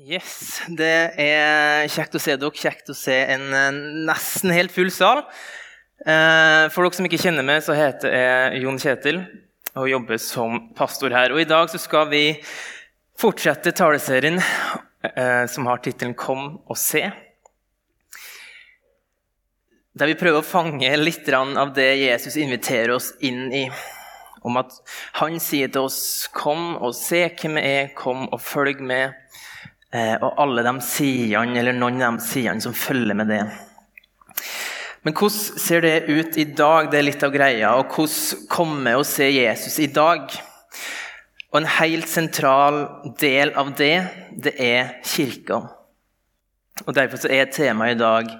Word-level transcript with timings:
Yes, 0.00 0.62
Det 0.72 1.12
er 1.20 1.82
kjekt 1.92 2.14
å 2.16 2.20
se 2.22 2.32
dere. 2.40 2.56
Kjekt 2.56 2.88
å 2.88 2.94
se 2.96 3.12
en 3.34 3.42
eh, 3.52 3.80
nesten 4.08 4.52
helt 4.54 4.72
full 4.72 4.88
sal. 4.94 5.26
Eh, 6.00 6.70
for 6.72 6.86
dere 6.86 6.96
som 6.96 7.08
ikke 7.08 7.20
kjenner 7.20 7.44
meg, 7.44 7.60
så 7.66 7.76
heter 7.76 8.14
jeg 8.14 8.62
Jon 8.62 8.80
Kjetil 8.80 9.18
og 9.76 9.90
jobber 9.90 10.16
som 10.24 10.70
pastor 10.78 11.12
her. 11.12 11.34
Og 11.34 11.42
I 11.42 11.48
dag 11.50 11.68
så 11.68 11.76
skal 11.82 12.08
vi 12.08 12.22
fortsette 13.20 13.74
taleserien 13.76 14.40
eh, 14.40 15.44
som 15.52 15.68
har 15.68 15.84
tittelen 15.84 16.16
'Kom 16.16 16.62
og 16.64 16.80
se'. 16.80 17.12
Der 19.92 20.08
vi 20.08 20.16
prøver 20.16 20.40
å 20.40 20.48
fange 20.48 20.96
litt 20.96 21.28
av 21.28 21.74
det 21.76 21.90
Jesus 22.00 22.40
inviterer 22.40 22.96
oss 22.96 23.12
inn 23.20 23.52
i. 23.52 23.66
Om 24.40 24.56
at 24.56 24.72
han 25.20 25.36
sier 25.38 25.68
til 25.68 25.92
oss 25.92 26.26
'Kom 26.32 26.78
og 26.80 26.94
se 26.94 27.28
hvem 27.28 27.60
jeg 27.60 27.82
er. 27.84 27.94
Kom 27.94 28.30
og 28.32 28.40
følg 28.40 28.80
med'. 28.80 29.12
Eh, 29.90 30.14
og 30.22 30.38
alle 30.38 30.62
de 30.62 30.76
sidene, 30.86 31.58
eller 31.58 31.74
noen 31.74 32.02
av 32.06 32.20
de 32.20 32.26
sidene 32.26 32.62
som 32.62 32.76
følger 32.76 33.16
med 33.18 33.32
det. 33.32 33.42
Men 35.02 35.16
hvordan 35.16 35.58
ser 35.64 35.82
det 35.82 35.94
ut 36.06 36.36
i 36.38 36.44
dag? 36.44 36.90
Det 36.92 36.98
er 37.00 37.06
litt 37.06 37.24
av 37.24 37.32
greia. 37.34 37.72
Og 37.80 37.90
hvordan 37.94 38.46
komme 38.52 38.94
og 38.98 39.06
se 39.08 39.30
Jesus 39.32 39.80
i 39.82 39.88
dag? 39.90 40.28
Og 41.50 41.58
en 41.58 41.70
helt 41.80 42.06
sentral 42.06 42.84
del 43.18 43.50
av 43.58 43.72
det, 43.78 43.96
det 44.30 44.54
er 44.62 44.92
kirka. 45.02 45.64
Og 46.86 46.94
Derfor 46.94 47.26
er 47.32 47.50
temaet 47.50 47.96
i 47.96 48.00
dag 48.00 48.30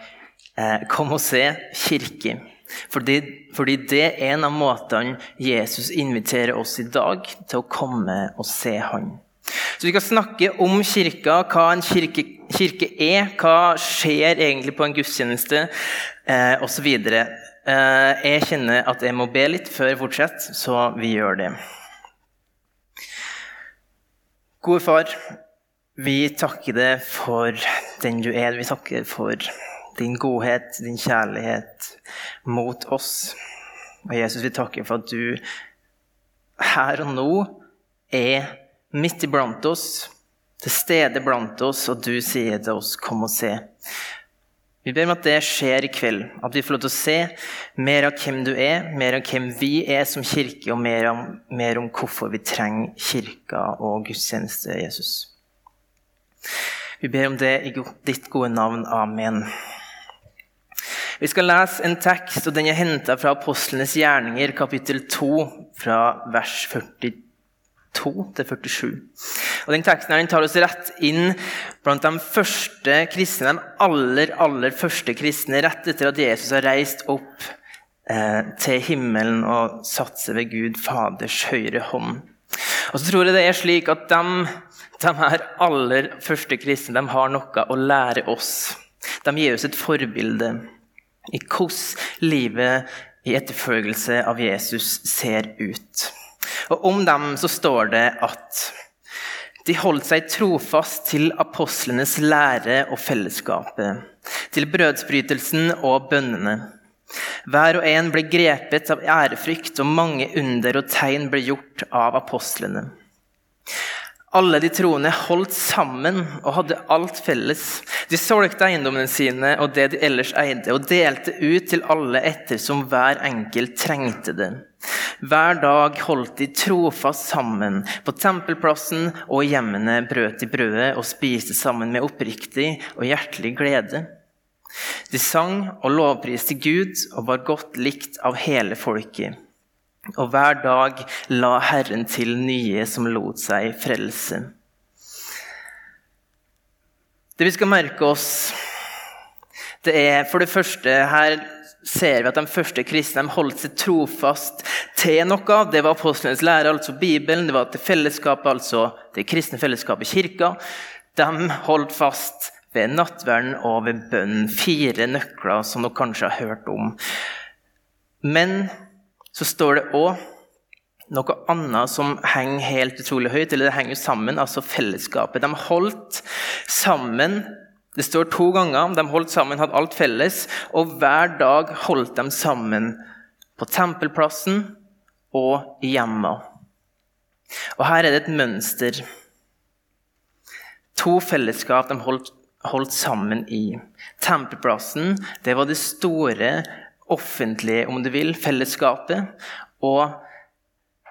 eh, 0.57 0.87
'Kom 0.88 1.12
og 1.12 1.21
se 1.21 1.57
kirke'. 1.74 2.38
Fordi, 2.88 3.23
fordi, 3.55 3.77
det 3.77 4.05
er 4.05 4.35
en 4.35 4.45
av 4.45 4.52
måtene 4.52 5.19
Jesus 5.38 5.91
inviterer 5.91 6.55
oss 6.55 6.79
i 6.79 6.87
dag 6.87 7.27
til 7.48 7.59
å 7.59 7.66
komme 7.66 8.30
og 8.38 8.46
se 8.46 8.77
Han. 8.79 9.19
Så 9.78 9.86
Vi 9.86 9.92
skal 9.92 10.06
snakke 10.06 10.52
om 10.62 10.82
kirka, 10.84 11.40
hva 11.50 11.66
en 11.74 11.82
kirke, 11.84 12.24
kirke 12.52 12.90
er, 13.00 13.32
hva 13.40 13.74
skjer 13.80 14.38
egentlig 14.38 14.76
på 14.76 14.87
en 14.87 14.96
gudstjeneste 14.96 15.66
eh, 15.66 16.62
osv. 16.62 16.88
Eh, 16.96 18.24
jeg 18.24 18.46
kjenner 18.48 18.88
at 18.90 19.02
jeg 19.04 19.16
må 19.16 19.29
be 19.32 19.46
litt 19.52 19.70
før 19.70 19.92
jeg 19.92 20.01
fortsetter, 20.01 20.57
så 20.57 20.90
vi 20.96 21.15
gjør 21.16 21.40
det. 21.42 21.52
Gode 24.60 24.84
far, 24.84 25.12
vi 26.01 26.29
takker 26.37 26.76
deg 26.76 27.04
for 27.04 27.57
den 28.02 28.20
du 28.24 28.30
er. 28.32 28.57
Vi 28.57 28.66
takker 28.68 29.07
for 29.09 29.37
din 29.98 30.16
godhet, 30.20 30.79
din 30.80 30.98
kjærlighet 31.01 31.88
mot 32.48 32.85
oss. 32.92 33.35
Og 34.09 34.14
Jesus, 34.16 34.42
vi 34.45 34.52
takker 34.52 34.85
for 34.88 35.01
at 35.01 35.10
du 35.10 35.37
her 36.74 37.02
og 37.04 37.12
nå 37.16 37.30
er 38.12 38.48
midt 38.93 39.23
iblant 39.27 39.65
oss, 39.69 40.09
til 40.60 40.73
stede 40.74 41.23
blant 41.24 41.60
oss, 41.65 41.87
og 41.88 42.02
du 42.05 42.21
sier 42.21 42.59
til 42.59 42.80
oss 42.80 42.97
'kom 42.97 43.23
og 43.24 43.30
se'. 43.30 43.59
Vi 44.85 44.93
ber 44.93 45.05
om 45.05 45.10
at 45.10 45.23
det 45.23 45.43
skjer 45.45 45.85
i 45.85 45.93
kveld, 45.93 46.24
at 46.43 46.55
vi 46.55 46.63
får 46.63 46.73
lov 46.73 46.80
til 46.80 46.88
å 46.88 47.02
se 47.05 47.29
mer 47.77 48.07
av 48.09 48.13
hvem 48.16 48.45
du 48.45 48.55
er, 48.57 48.97
mer 48.97 49.15
av 49.15 49.23
hvem 49.23 49.51
vi 49.60 49.85
er 49.85 50.05
som 50.05 50.23
kirke, 50.23 50.73
og 50.73 50.79
mer 50.80 51.10
om, 51.10 51.41
mer 51.51 51.79
om 51.79 51.91
hvorfor 51.91 52.30
vi 52.32 52.38
trenger 52.38 52.95
kirka 52.97 53.77
og 53.79 54.07
gudstjeneste, 54.07 54.73
Jesus. 54.80 55.29
Vi 57.01 57.09
ber 57.09 57.27
om 57.27 57.37
det 57.37 57.63
i 57.66 57.75
ditt 58.04 58.30
gode 58.30 58.49
navn. 58.49 58.87
Amen. 58.87 59.45
Vi 61.21 61.27
skal 61.27 61.45
lese 61.45 61.85
en 61.85 61.97
tekst, 62.01 62.47
og 62.47 62.54
den 62.54 62.66
er 62.66 62.73
henta 62.73 63.16
fra 63.21 63.30
Apostlenes 63.37 63.95
gjerninger, 63.95 64.56
kapittel 64.56 65.06
2, 65.09 65.32
fra 65.77 66.22
vers 66.32 66.66
42 66.72 67.29
2-47. 67.97 68.91
Og 69.66 69.75
Den 69.75 69.84
teksten 69.87 70.15
her, 70.15 70.22
den 70.22 70.31
tar 70.31 70.44
oss 70.47 70.56
rett 70.60 70.93
inn 71.05 71.33
blant 71.84 72.05
de 72.05 72.12
første 72.22 72.97
kristne, 73.12 73.55
de 73.55 73.65
aller, 73.87 74.34
aller 74.41 74.75
første 74.77 75.15
kristne, 75.19 75.62
rett 75.65 75.88
etter 75.91 76.10
at 76.10 76.21
Jesus 76.21 76.55
har 76.56 76.66
reist 76.66 77.05
opp 77.10 77.47
eh, 78.10 78.53
til 78.60 78.82
himmelen 78.91 79.44
og 79.44 79.81
satt 79.88 80.20
seg 80.22 80.38
ved 80.41 80.53
Gud 80.54 80.81
Faders 80.81 81.42
høyre 81.50 81.84
hånd. 81.91 82.20
Og 82.91 82.98
så 82.98 83.06
tror 83.06 83.28
jeg 83.28 83.37
det 83.37 83.47
er 83.47 83.56
slik 83.56 83.91
at 83.93 84.09
de, 84.10 84.22
de 85.03 85.14
her 85.20 85.47
aller 85.62 86.10
første 86.25 86.59
kristne 86.60 86.98
de 86.98 87.14
har 87.14 87.31
noe 87.32 87.66
å 87.70 87.78
lære 87.78 88.26
oss. 88.31 88.75
De 89.25 89.34
gir 89.37 89.54
oss 89.56 89.66
et 89.69 89.78
forbilde 89.78 90.54
i 91.31 91.38
hvordan 91.44 92.25
livet 92.25 92.98
i 93.28 93.37
etterfølgelse 93.37 94.22
av 94.26 94.41
Jesus 94.41 94.88
ser 95.09 95.53
ut. 95.60 96.09
Og 96.69 96.84
Om 96.84 97.04
dem 97.04 97.34
så 97.41 97.48
står 97.48 97.93
det 97.94 98.06
at 98.22 98.62
de 99.66 99.76
holdt 99.76 100.06
seg 100.09 100.28
trofast 100.32 101.09
til 101.10 101.31
apostlenes 101.38 102.16
lære 102.22 102.87
og 102.91 102.98
fellesskapet, 102.98 104.00
til 104.54 104.66
brødsbrytelsen 104.72 105.75
og 105.84 106.09
bønnene. 106.10 106.56
Hver 107.50 107.81
og 107.81 107.87
en 107.88 108.09
ble 108.15 108.25
grepet 108.31 108.91
av 108.93 109.03
ærefrykt, 109.03 109.81
og 109.82 109.88
mange 109.88 110.31
under 110.38 110.81
og 110.81 110.88
tegn 110.93 111.28
ble 111.32 111.43
gjort 111.44 111.84
av 111.91 112.16
apostlene. 112.20 112.87
Alle 114.38 114.60
de 114.62 114.69
troende 114.70 115.10
holdt 115.26 115.54
sammen 115.56 116.20
og 116.44 116.53
hadde 116.54 116.78
alt 116.94 117.19
felles. 117.19 117.65
De 118.12 118.19
solgte 118.20 118.69
eiendommene 118.69 119.10
sine 119.10 119.56
og 119.59 119.72
det 119.75 119.88
de 119.94 120.03
ellers 120.06 120.31
eide, 120.38 120.70
og 120.70 120.87
delte 120.87 121.34
ut 121.41 121.66
til 121.72 121.82
alle 121.91 122.22
ettersom 122.31 122.84
hver 122.93 123.19
enkelt 123.26 123.75
trengte 123.81 124.37
det. 124.38 124.53
Hver 125.20 125.58
dag 125.60 125.98
holdt 126.06 126.38
de 126.41 126.47
trofast 126.56 127.28
sammen. 127.28 127.82
På 128.06 128.14
tempelplassen 128.16 129.10
og 129.26 129.44
i 129.44 129.50
hjemmene 129.53 129.98
brøt 130.08 130.41
de 130.41 130.48
brødet 130.48 130.94
og 130.97 131.04
spiste 131.04 131.56
sammen 131.56 131.92
med 131.92 132.06
oppriktig 132.06 132.78
og 132.94 133.04
hjertelig 133.04 133.53
glede. 133.58 134.06
De 135.12 135.20
sang 135.20 135.66
og 135.82 135.92
lovpriste 135.92 136.56
Gud 136.56 136.97
og 137.12 137.26
var 137.28 137.44
godt 137.44 137.76
likt 137.76 138.16
av 138.25 138.38
hele 138.41 138.78
folket. 138.78 139.36
Og 140.16 140.31
hver 140.32 140.62
dag 140.64 141.04
la 141.34 141.52
Herren 141.69 142.06
til 142.08 142.32
nye 142.41 142.87
som 142.88 143.08
lot 143.10 143.42
seg 143.42 143.75
frelse. 143.82 144.41
Det 147.37 147.48
vi 147.48 147.52
skal 147.56 147.69
merke 147.72 148.04
oss, 148.08 148.28
det 149.84 149.97
er 149.97 150.26
for 150.28 150.41
det 150.41 150.48
første 150.52 150.92
Her 151.08 151.38
ser 151.86 152.22
vi 152.22 152.28
at 152.28 152.36
de 152.36 152.46
første 152.50 152.84
kristne 152.84 153.24
holdt 153.32 153.64
seg 153.64 153.76
trofast 153.80 154.64
til 155.00 155.22
noe. 155.28 155.58
Det 155.72 155.82
var 155.84 155.96
apostlenes 155.96 156.44
lære, 156.44 156.72
altså 156.74 156.96
Bibelen. 157.00 157.48
Det 157.48 157.56
var 157.56 157.70
til 157.72 157.82
fellesskapet, 157.84 158.50
altså 158.52 158.91
det 159.16 159.26
kristne 159.30 159.60
fellesskapet, 159.60 160.10
kirka. 160.10 160.54
De 161.19 161.50
holdt 161.66 161.94
fast 161.96 162.50
ved 162.76 162.92
nattverden 162.94 163.56
og 163.66 163.86
ved 163.88 164.04
bønnen. 164.12 164.50
Fire 164.52 165.08
nøkler 165.10 165.64
som 165.66 165.86
dere 165.86 165.96
kanskje 165.98 166.28
har 166.28 166.50
hørt 166.50 166.69
om. 166.70 166.92
Men 168.22 168.69
så 169.34 169.46
står 169.48 169.78
det 169.78 169.88
òg 169.96 170.28
noe 171.10 171.34
annet 171.50 171.90
som 171.90 172.19
henger 172.34 172.62
helt 172.62 173.00
utrolig 173.02 173.32
høyt, 173.32 173.52
eller 173.52 173.66
det 173.66 173.74
henger 173.74 173.98
sammen, 173.98 174.38
altså 174.38 174.62
fellesskapet. 174.62 175.42
De 175.42 175.50
holdt 175.66 176.20
sammen. 176.70 177.40
Det 177.96 178.06
står 178.06 178.30
to 178.30 178.50
ganger. 178.54 178.94
De 178.94 179.06
holdt 179.10 179.32
sammen, 179.32 179.58
hadde 179.58 179.76
alt 179.76 179.96
felles. 179.98 180.44
Og 180.76 180.98
hver 181.00 181.36
dag 181.40 181.72
holdt 181.86 182.14
de 182.18 182.26
sammen 182.34 182.92
på 183.58 183.66
tempelplassen 183.68 184.62
og 185.36 185.82
i 185.84 185.94
hjemmet. 185.96 186.46
Og 187.78 187.86
her 187.88 188.06
er 188.06 188.14
det 188.14 188.22
et 188.24 188.36
mønster. 188.38 189.02
To 191.00 191.18
fellesskap 191.24 191.90
de 191.90 191.98
holdt, 192.04 192.30
holdt 192.70 192.94
sammen 192.94 193.44
i. 193.50 193.74
Tempelplassen 194.22 195.16
det 195.44 195.56
var 195.58 195.68
det 195.68 195.78
store 195.80 196.60
offentlige, 197.10 197.88
om 197.90 198.02
du 198.04 198.10
vil, 198.14 198.36
fellesskapet. 198.38 199.32
Og 199.82 200.14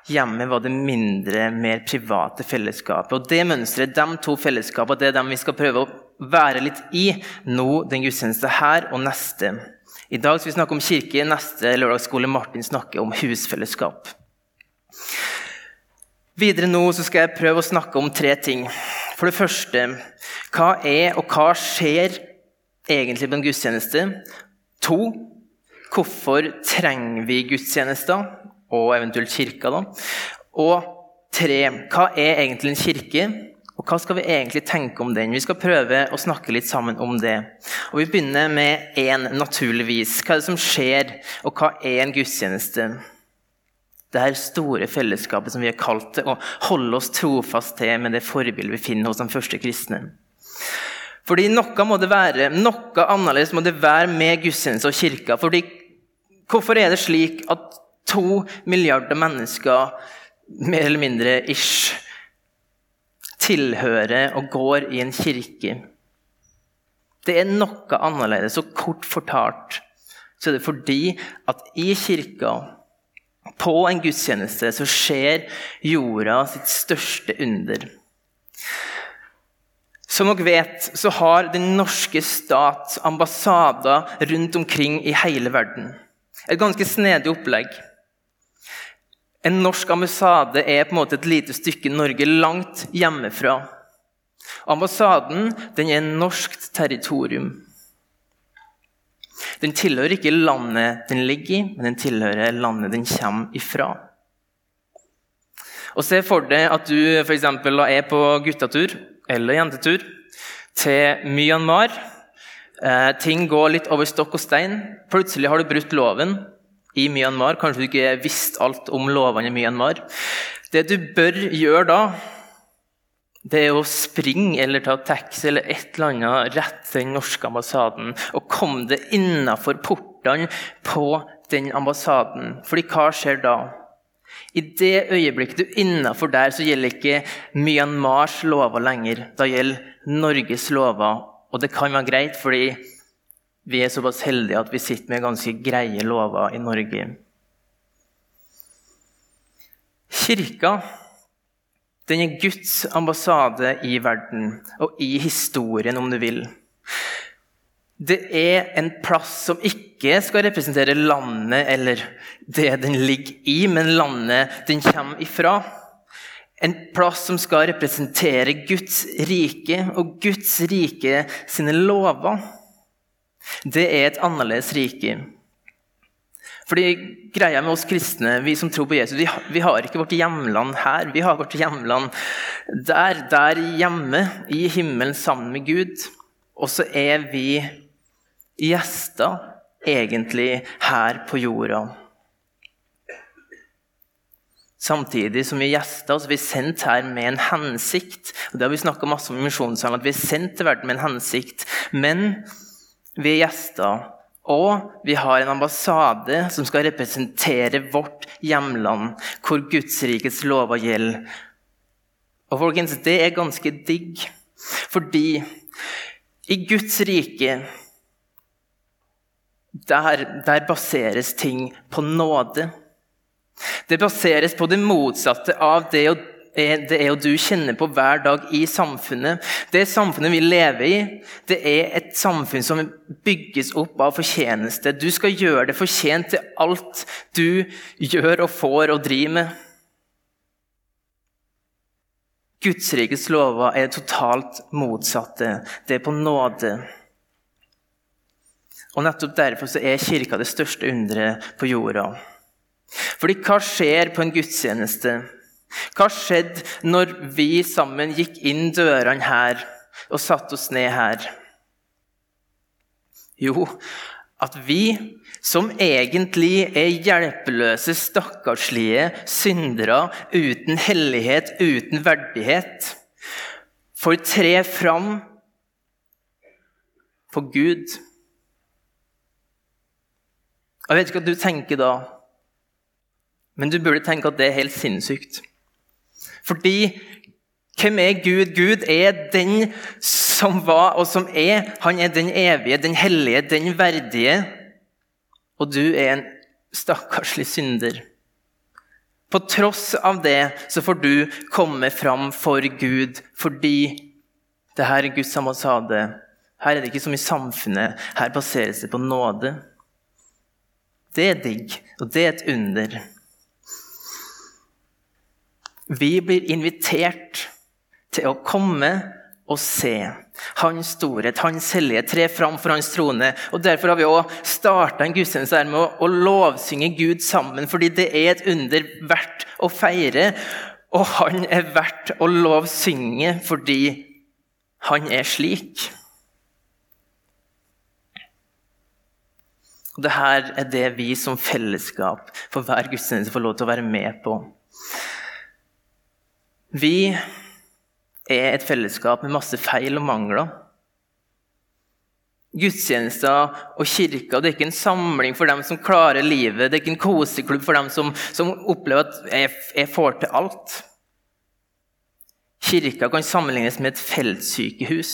hjemmet 0.09 0.49
var 0.49 0.63
det 0.63 0.71
mindre, 0.71 1.49
mer 1.51 1.83
private 1.87 2.45
fellesskapet. 2.47 3.17
Og 3.17 3.27
det 3.29 3.43
mønsteret, 3.49 3.97
de 3.97 4.21
to 4.23 4.37
fellesskapene, 4.39 5.01
det 5.01 5.09
er 5.09 5.19
dem 5.19 5.33
vi 5.33 5.41
skal 5.41 5.57
prøve 5.59 5.83
å 5.83 5.91
være 6.19 6.63
litt 6.63 6.79
i 6.95 7.11
nå 7.47 7.83
den 7.89 8.03
gudstjenesten 8.03 8.51
her 8.59 8.89
og 8.93 9.03
neste. 9.03 9.53
I 10.09 10.19
dag 10.21 10.39
skal 10.39 10.51
vi 10.51 10.55
snakke 10.57 10.75
om 10.75 10.83
kirke, 10.83 11.25
neste 11.27 11.75
lørdagsskole 11.77 12.29
Martin 12.29 12.65
snakker 12.65 13.01
om 13.01 13.13
husfellesskap. 13.15 14.09
Videre 16.39 16.69
nå 16.69 16.81
skal 16.95 17.25
jeg 17.25 17.37
prøve 17.37 17.61
å 17.61 17.69
snakke 17.69 17.99
om 17.99 18.11
tre 18.11 18.33
ting. 18.39 18.65
For 19.19 19.29
det 19.29 19.35
første, 19.37 19.85
hva 20.55 20.69
er 20.87 21.17
og 21.19 21.27
hva 21.29 21.51
skjer 21.57 22.15
egentlig 22.89 23.27
på 23.29 23.37
en 23.37 23.43
gudstjeneste? 23.45 24.05
To, 24.87 24.99
Hvorfor 25.89 26.45
trenger 26.65 27.25
vi 27.25 27.43
gudstjenester, 27.49 28.25
og 28.69 28.91
eventuelt 28.97 29.31
kirka? 29.33 29.71
da? 29.73 29.81
Og 30.61 30.83
tre, 31.33 31.61
hva 31.89 32.11
er 32.13 32.43
egentlig 32.43 32.75
en 32.75 32.83
kirke? 32.83 33.23
Og 33.79 33.87
hva 33.87 33.95
skal 34.01 34.17
vi 34.17 34.25
egentlig 34.27 34.65
tenke 34.67 34.99
om 35.05 35.13
den? 35.15 35.31
Vi 35.31 35.39
skal 35.39 35.55
prøve 35.59 36.01
å 36.11 36.19
snakke 36.19 36.51
litt 36.51 36.67
sammen 36.67 36.97
om 36.99 37.15
det. 37.21 37.37
Og 37.93 38.01
Vi 38.01 38.09
begynner 38.11 38.51
med 38.51 38.97
én, 38.99 39.29
naturligvis. 39.39 40.17
Hva 40.25 40.35
er 40.35 40.41
det 40.41 40.47
som 40.49 40.59
skjer, 40.59 41.13
og 41.47 41.55
hva 41.55 41.71
er 41.79 42.03
en 42.03 42.11
gudstjeneste? 42.11 42.89
Det 44.11 44.23
her 44.23 44.35
store 44.35 44.89
fellesskapet 44.89 45.53
som 45.53 45.63
vi 45.63 45.69
har 45.69 45.77
kalt 45.79 46.17
det, 46.17 46.25
å 46.27 46.35
holde 46.67 46.99
oss 46.99 47.11
trofast 47.15 47.77
til 47.79 48.01
med 48.03 48.17
det 48.17 48.23
forbildet 48.25 48.73
vi 48.73 48.81
finner 48.89 49.13
hos 49.13 49.21
de 49.21 49.29
første 49.31 49.61
kristne. 49.61 50.01
Fordi 51.29 51.45
noe 51.53 51.85
må 51.85 51.99
det 52.01 52.09
være, 52.11 52.49
noe 52.51 53.05
annerledes 53.05 53.53
må 53.55 53.63
det 53.63 53.77
være 53.79 54.09
med 54.11 54.41
gudstjeneste 54.43 54.89
og 54.89 54.97
kirka. 54.97 55.39
Fordi 55.39 55.63
hvorfor 56.49 56.81
er 56.81 56.91
det 56.91 56.99
slik 56.99 57.45
at 57.53 57.79
to 58.09 58.41
milliarder 58.67 59.15
mennesker, 59.15 59.93
mer 60.65 60.89
eller 60.89 60.99
mindre 60.99 61.39
ish, 61.53 61.93
tilhører 63.39 64.35
og 64.37 64.49
går 64.53 64.89
i 64.93 65.03
en 65.03 65.13
kirke? 65.15 65.77
Det 67.25 67.35
er 67.41 67.49
noe 67.49 67.99
annerledes, 67.99 68.57
og 68.61 68.73
kort 68.77 69.05
fortalt 69.05 69.81
så 70.39 70.49
er 70.49 70.55
det 70.55 70.65
fordi 70.65 71.01
at 71.51 71.63
i 71.79 71.91
kirka, 71.99 72.53
på 73.59 73.73
en 73.89 73.99
gudstjeneste, 74.03 74.69
så 74.71 74.85
skjer 74.87 75.47
jorda 75.83 76.43
sitt 76.47 76.69
største 76.71 77.35
under. 77.43 77.87
Som 80.09 80.31
dere 80.31 80.45
vet, 80.45 80.89
så 80.97 81.11
har 81.19 81.49
den 81.53 81.73
norske 81.79 82.21
stat 82.23 82.99
ambassader 83.07 84.07
rundt 84.31 84.55
omkring 84.59 84.99
i 85.03 85.15
hele 85.23 85.51
verden. 85.53 85.91
Et 86.47 86.59
ganske 86.59 86.85
snedig 86.87 87.31
opplegg. 87.33 87.67
En 89.45 89.61
norsk 89.63 89.89
ambassade 89.95 90.65
er 90.67 90.83
på 90.83 90.91
en 90.91 90.99
måte 90.99 91.15
et 91.15 91.27
lite 91.29 91.55
stykke 91.55 91.91
Norge 91.93 92.25
langt 92.27 92.83
hjemmefra. 92.91 93.61
Ambassaden 94.67 95.53
den 95.77 95.91
er 95.93 96.03
norskt 96.03 96.71
territorium. 96.75 97.53
Den 99.63 99.71
tilhører 99.75 100.17
ikke 100.17 100.33
landet 100.35 101.07
den 101.11 101.23
ligger 101.27 101.55
i, 101.55 101.61
men 101.71 101.87
den 101.89 101.99
tilhører 101.99 102.55
landet 102.55 102.91
den 102.91 103.07
kommer 103.07 103.55
ifra. 103.55 103.89
Og 105.95 106.05
Se 106.05 106.19
for 106.23 106.43
deg 106.47 106.67
at 106.67 106.91
du 106.91 106.99
for 107.23 107.33
eksempel, 107.33 107.79
er 107.87 108.03
på 108.07 108.19
guttatur 108.43 108.93
eller 109.29 109.57
jentetur 109.57 110.03
til 110.75 111.25
Myanmar. 111.31 111.95
Eh, 112.83 113.11
ting 113.19 113.47
går 113.51 113.71
litt 113.73 113.89
over 113.91 114.07
stokk 114.07 114.35
og 114.35 114.43
stein. 114.43 114.79
Plutselig 115.11 115.49
har 115.51 115.59
du 115.59 115.67
brutt 115.67 115.95
loven 115.95 116.37
i 116.99 117.07
Myanmar. 117.11 117.59
Kanskje 117.61 117.83
du 117.83 117.87
ikke 117.87 118.17
visste 118.23 118.61
alt 118.65 118.91
om 118.95 119.09
lovene 119.11 119.51
i 119.51 119.55
Myanmar. 119.55 120.03
Det 120.73 120.85
du 120.89 120.97
bør 121.15 121.37
gjøre 121.55 121.87
da, 121.89 122.01
det 123.49 123.61
er 123.69 123.77
å 123.77 123.85
springe 123.87 124.59
eller 124.61 124.83
ta 124.83 124.97
taxi 125.07 125.47
eller 125.49 125.65
et 125.71 125.95
eller 125.95 126.11
annet 126.11 126.55
rett 126.57 126.81
til 126.89 127.05
den 127.05 127.15
norske 127.15 127.47
ambassaden 127.47 128.11
og 128.35 128.49
komme 128.51 128.83
deg 128.89 129.13
innafor 129.15 129.79
portene 129.85 130.49
på 130.85 131.21
den 131.49 131.71
ambassaden. 131.75 132.59
Fordi 132.67 132.85
hva 132.91 133.07
skjer 133.15 133.39
da? 133.45 133.55
I 134.53 134.61
det 134.77 135.09
øyeblikket 135.15 135.57
du 135.57 135.63
er 135.65 135.79
innafor 135.81 136.29
der, 136.33 136.51
så 136.53 136.65
gjelder 136.67 136.93
ikke 136.93 137.23
Myanmars 137.57 138.41
lover 138.45 138.83
lenger. 138.83 139.23
Da 139.39 139.47
gjelder 139.49 139.81
Norges 140.09 140.69
lover. 140.75 141.23
Og 141.49 141.63
det 141.63 141.71
kan 141.73 141.95
være 141.95 142.05
greit, 142.05 142.37
fordi 142.37 142.75
vi 143.69 143.83
er 143.85 143.91
såpass 143.93 144.23
heldige 144.25 144.59
at 144.59 144.71
vi 144.73 144.81
sitter 144.81 145.13
med 145.13 145.25
ganske 145.27 145.53
greie 145.65 146.05
lover 146.05 146.55
i 146.57 146.61
Norge. 146.61 147.03
Kirka 150.09 150.79
den 152.09 152.23
er 152.23 152.39
Guds 152.41 152.87
ambassade 152.97 153.75
i 153.85 153.99
verden 154.01 154.55
og 154.81 154.97
i 155.01 155.19
historien, 155.21 155.97
om 155.99 156.09
du 156.09 156.17
vil. 156.17 156.41
Det 157.99 158.17
er 158.33 158.71
en 158.79 158.89
plass 159.03 159.35
som 159.49 159.59
ikke 159.61 160.17
skal 160.23 160.47
representere 160.47 160.95
landet 160.97 161.67
eller 161.69 162.01
det 162.47 162.71
den 162.81 162.95
ligger 163.03 163.35
i, 163.51 163.59
men 163.69 163.91
landet 163.99 164.63
den 164.69 164.81
kommer 164.81 165.21
ifra. 165.21 165.59
En 166.63 166.73
plass 166.95 167.27
som 167.29 167.37
skal 167.39 167.67
representere 167.69 168.57
Guds 168.65 169.03
rike 169.29 169.83
og 169.93 170.17
Guds 170.23 170.57
rike 170.71 171.27
sine 171.45 171.75
lover. 171.75 172.39
Det 173.63 173.85
er 173.85 174.07
et 174.07 174.21
annerledes 174.23 174.71
rike. 174.77 175.17
Fordi 176.69 176.85
greia 177.33 177.63
med 177.65 177.73
oss 177.73 177.87
kristne, 177.89 178.35
vi 178.45 178.53
som 178.57 178.69
tror 178.69 178.85
på 178.89 178.99
Jesus, 178.99 179.17
vi 179.17 179.25
har, 179.25 179.45
vi 179.49 179.89
ikke 179.89 180.03
vårt 180.03 180.13
hjemland 180.13 180.75
her. 180.77 181.09
Vi 181.13 181.23
har 181.25 181.37
vårt 181.39 181.55
hjemland 181.57 182.13
der, 182.85 183.23
der 183.31 183.61
hjemme 183.79 184.21
i 184.53 184.67
himmelen 184.69 185.15
sammen 185.17 185.51
med 185.51 185.65
Gud. 185.65 185.95
Og 186.53 186.69
så 186.69 186.85
er 186.93 187.25
vi 187.31 187.63
gjester 188.59 189.39
egentlig 189.87 190.61
her 190.83 191.23
på 191.29 191.41
jorda. 191.41 191.87
Samtidig 194.79 195.43
som 195.47 195.59
vi 195.59 195.71
er 195.71 195.79
gjester, 195.79 196.21
så 196.21 196.29
er 196.29 196.39
sendt 196.39 196.85
her 196.87 197.03
med 197.03 197.33
en 197.33 197.41
hensikt. 197.49 198.31
Og 198.51 198.59
Det 198.59 198.67
har 198.67 198.71
vi 198.71 198.83
snakka 198.85 199.09
masse 199.09 199.33
om 199.33 199.41
i 199.41 199.47
misjonssalen, 199.49 199.99
at 199.99 200.05
vi 200.05 200.13
er 200.13 200.21
sendt 200.21 200.55
til 200.55 200.69
verden 200.69 200.87
med 200.87 200.99
en 200.99 201.07
hensikt. 201.07 201.65
Men 201.91 202.45
vi 203.19 203.35
er 203.35 203.43
gjester 203.43 204.07
og 204.49 205.03
vi 205.05 205.13
har 205.13 205.43
en 205.43 205.51
ambassade 205.53 206.41
som 206.53 206.65
skal 206.65 206.87
representere 206.87 207.83
vårt 207.93 208.25
hjemland, 208.41 209.13
hvor 209.45 209.61
Gudsrikets 209.69 210.41
lover 210.47 210.81
gjelder. 210.81 211.21
Og 212.49 212.63
folkens, 212.63 212.95
det 213.05 213.19
er 213.21 213.35
ganske 213.35 213.71
digg, 213.85 214.23
fordi 214.89 215.37
i 216.49 216.57
Guds 216.65 216.97
rike 217.05 217.59
der, 219.69 220.23
der 220.47 220.65
baseres 220.65 221.35
ting 221.37 221.69
på 221.93 222.01
nåde. 222.01 222.71
Det 223.85 223.99
baseres 224.01 224.55
på 224.57 224.65
det 224.65 224.79
motsatte 224.81 225.53
av 225.61 225.91
det 225.93 226.07
å 226.09 226.17
det 226.89 226.97
er 226.99 227.11
og 227.13 227.21
du 227.23 227.31
kjenner 227.39 227.77
på 227.77 227.87
hver 227.93 228.21
dag 228.25 228.49
i 228.55 228.65
samfunnet. 228.69 229.43
Det 229.73 229.85
samfunnet 229.89 230.33
vi 230.33 230.41
lever 230.43 230.85
i, 230.85 230.99
det 231.49 231.59
er 231.63 231.95
et 231.99 232.11
samfunn 232.17 232.65
som 232.65 232.83
bygges 233.25 233.73
opp 233.79 233.99
av 234.03 234.15
fortjeneste. 234.17 234.93
Du 234.97 235.09
skal 235.13 235.35
gjøre 235.35 235.69
det 235.69 235.77
fortjent 235.77 236.31
til 236.33 236.45
alt 236.59 237.05
du 237.37 237.63
gjør 237.99 238.45
og 238.45 238.53
får 238.53 238.95
og 238.95 239.03
driver 239.07 239.35
med. 239.39 239.57
Gudsrikets 242.59 243.29
lover 243.31 243.75
er 243.79 243.91
totalt 243.93 244.59
motsatte. 244.75 245.61
Det 245.87 245.99
er 245.99 246.03
på 246.03 246.11
nåde. 246.11 246.73
Og 248.97 249.05
Nettopp 249.05 249.37
derfor 249.37 249.79
er 249.79 250.01
kirka 250.01 250.39
det 250.39 250.49
største 250.49 250.89
underet 250.91 251.53
på 251.59 251.69
jorda. 251.69 252.09
Fordi 253.21 253.37
hva 253.45 253.59
skjer 253.63 254.11
på 254.15 254.25
en 254.25 254.33
gudstjeneste? 254.33 255.19
Hva 255.97 256.07
skjedde 256.11 256.63
når 256.87 257.13
vi 257.35 257.61
sammen 257.67 258.13
gikk 258.17 258.39
inn 258.49 258.71
dørene 258.75 259.25
her 259.25 259.61
og 260.09 260.21
satte 260.21 260.57
oss 260.57 260.69
ned 260.73 260.89
her? 260.93 261.27
Jo, 263.39 263.65
at 264.43 264.55
vi, 264.67 265.15
som 265.43 265.69
egentlig 265.79 266.69
er 266.77 266.89
hjelpeløse, 266.91 267.95
stakkarslige 267.95 269.09
syndere 269.27 270.07
uten 270.33 270.79
hellighet, 270.79 271.53
uten 271.59 272.03
verdighet, 272.05 272.93
får 273.99 274.21
tre 274.23 274.53
fram 274.63 275.09
for 277.33 277.51
Gud. 277.51 277.99
Jeg 280.87 280.97
vet 280.97 281.11
ikke 281.11 281.19
hva 281.19 281.27
du 281.27 281.35
tenker 281.37 281.79
da, 281.79 281.91
men 283.59 283.69
du 283.69 283.77
burde 283.83 284.01
tenke 284.05 284.31
at 284.31 284.39
det 284.39 284.47
er 284.49 284.59
helt 284.61 284.73
sinnssykt. 284.73 285.43
Fordi 286.49 286.97
hvem 287.79 287.99
er 288.03 288.19
Gud? 288.23 288.51
Gud 288.55 288.83
er 288.89 289.29
den 289.31 289.71
som 290.03 290.59
var 290.67 290.97
og 290.99 291.07
som 291.07 291.29
er. 291.31 291.69
Han 291.85 291.99
er 291.99 292.11
den 292.11 292.31
evige, 292.33 292.81
den 292.81 292.95
hellige, 292.95 293.41
den 293.41 293.71
verdige. 293.79 294.43
Og 295.59 295.71
du 295.73 295.93
er 295.93 296.17
en 296.17 296.25
stakkarslig 296.75 297.47
synder. 297.47 298.01
På 299.29 299.39
tross 299.45 299.93
av 299.93 300.23
det 300.25 300.51
så 300.73 300.81
får 300.81 300.97
du 301.03 301.13
komme 301.53 301.91
fram 301.93 302.31
for 302.33 302.65
Gud 302.81 303.21
fordi 303.37 304.09
det 304.77 304.87
her 304.89 305.05
er 305.05 305.13
Guds 305.13 305.35
ambassade. 305.37 306.01
Her 306.59 306.75
er 306.75 306.81
det 306.81 306.89
ikke 306.89 307.03
som 307.03 307.13
i 307.13 307.21
samfunnet. 307.21 307.99
Her 308.17 308.33
baseres 308.33 308.81
det 308.81 308.89
på 308.91 308.97
nåde. 308.97 309.53
Det 311.15 311.29
er 311.29 311.41
digg, 311.43 311.77
og 312.01 312.09
det 312.13 312.25
er 312.25 312.33
et 312.33 312.43
under. 312.51 312.97
Vi 315.89 316.19
blir 316.21 316.45
invitert 316.53 317.47
til 318.13 318.29
å 318.29 318.37
komme 318.45 318.91
og 319.49 319.57
se 319.57 319.95
hans 320.61 320.93
storhet, 320.93 321.41
hans 321.41 321.71
hellige, 321.73 322.03
tre 322.11 322.27
fram 322.31 322.59
for 322.61 322.75
hans 322.75 322.91
trone. 322.93 323.31
Og 323.55 323.63
Derfor 323.65 323.91
har 323.91 323.99
vi 323.99 324.05
også 324.05 324.41
starta 324.45 325.05
en 325.05 325.15
gudstjeneste 325.15 325.63
med 325.71 325.97
å, 325.97 326.09
lovsynge 326.09 326.91
Gud 326.97 327.23
sammen, 327.25 327.67
fordi 327.69 327.89
det 327.97 328.09
er 328.13 328.35
et 328.35 328.45
under 328.53 328.85
verdt 329.09 329.47
å 329.57 329.71
feire. 329.73 330.29
Og 330.93 331.05
han 331.17 331.47
er 331.49 331.71
verdt 331.73 332.13
å 332.21 332.29
lovsynge 332.29 333.39
fordi 333.45 333.81
han 334.89 335.09
er 335.11 335.25
slik. 335.27 335.89
Og 339.97 340.05
Dette 340.05 340.29
er 340.61 340.69
det 340.71 340.87
vi 340.95 341.11
som 341.19 341.35
fellesskap 341.41 342.29
for 342.53 342.63
hver 342.63 342.87
gudstjeneste 342.93 343.33
får 343.33 343.43
lov 343.43 343.57
til 343.57 343.65
å 343.65 343.73
være 343.73 343.89
med 343.89 344.21
på. 344.23 344.37
Vi 346.69 347.09
er 348.29 348.51
et 348.53 348.65
fellesskap 348.65 349.23
med 349.25 349.33
masse 349.33 349.57
feil 349.57 349.97
og 349.97 350.05
mangler. 350.05 350.51
Gudstjenester 352.59 353.53
og 353.77 353.85
kirker 353.85 354.41
det 354.41 354.49
er 354.49 354.55
ikke 354.55 354.67
en 354.67 354.73
samling 354.73 355.35
for 355.37 355.49
dem 355.49 355.61
som 355.65 355.81
klarer 355.81 356.25
livet. 356.25 356.69
Det 356.69 356.77
er 356.77 356.81
ikke 356.81 356.95
en 356.95 357.01
koseklubb 357.01 357.65
for 357.65 357.77
dem 357.77 357.89
som, 357.93 358.13
som 358.33 358.53
opplever 358.69 359.05
at 359.05 359.33
jeg, 359.33 359.51
jeg, 359.75 359.91
får 359.93 360.17
til 360.21 360.33
alt. 360.41 360.79
Kirka 362.69 363.09
kan 363.09 363.25
sammenlignes 363.25 363.79
med 363.79 363.93
et 363.93 364.01
feltsykehus. 364.01 365.13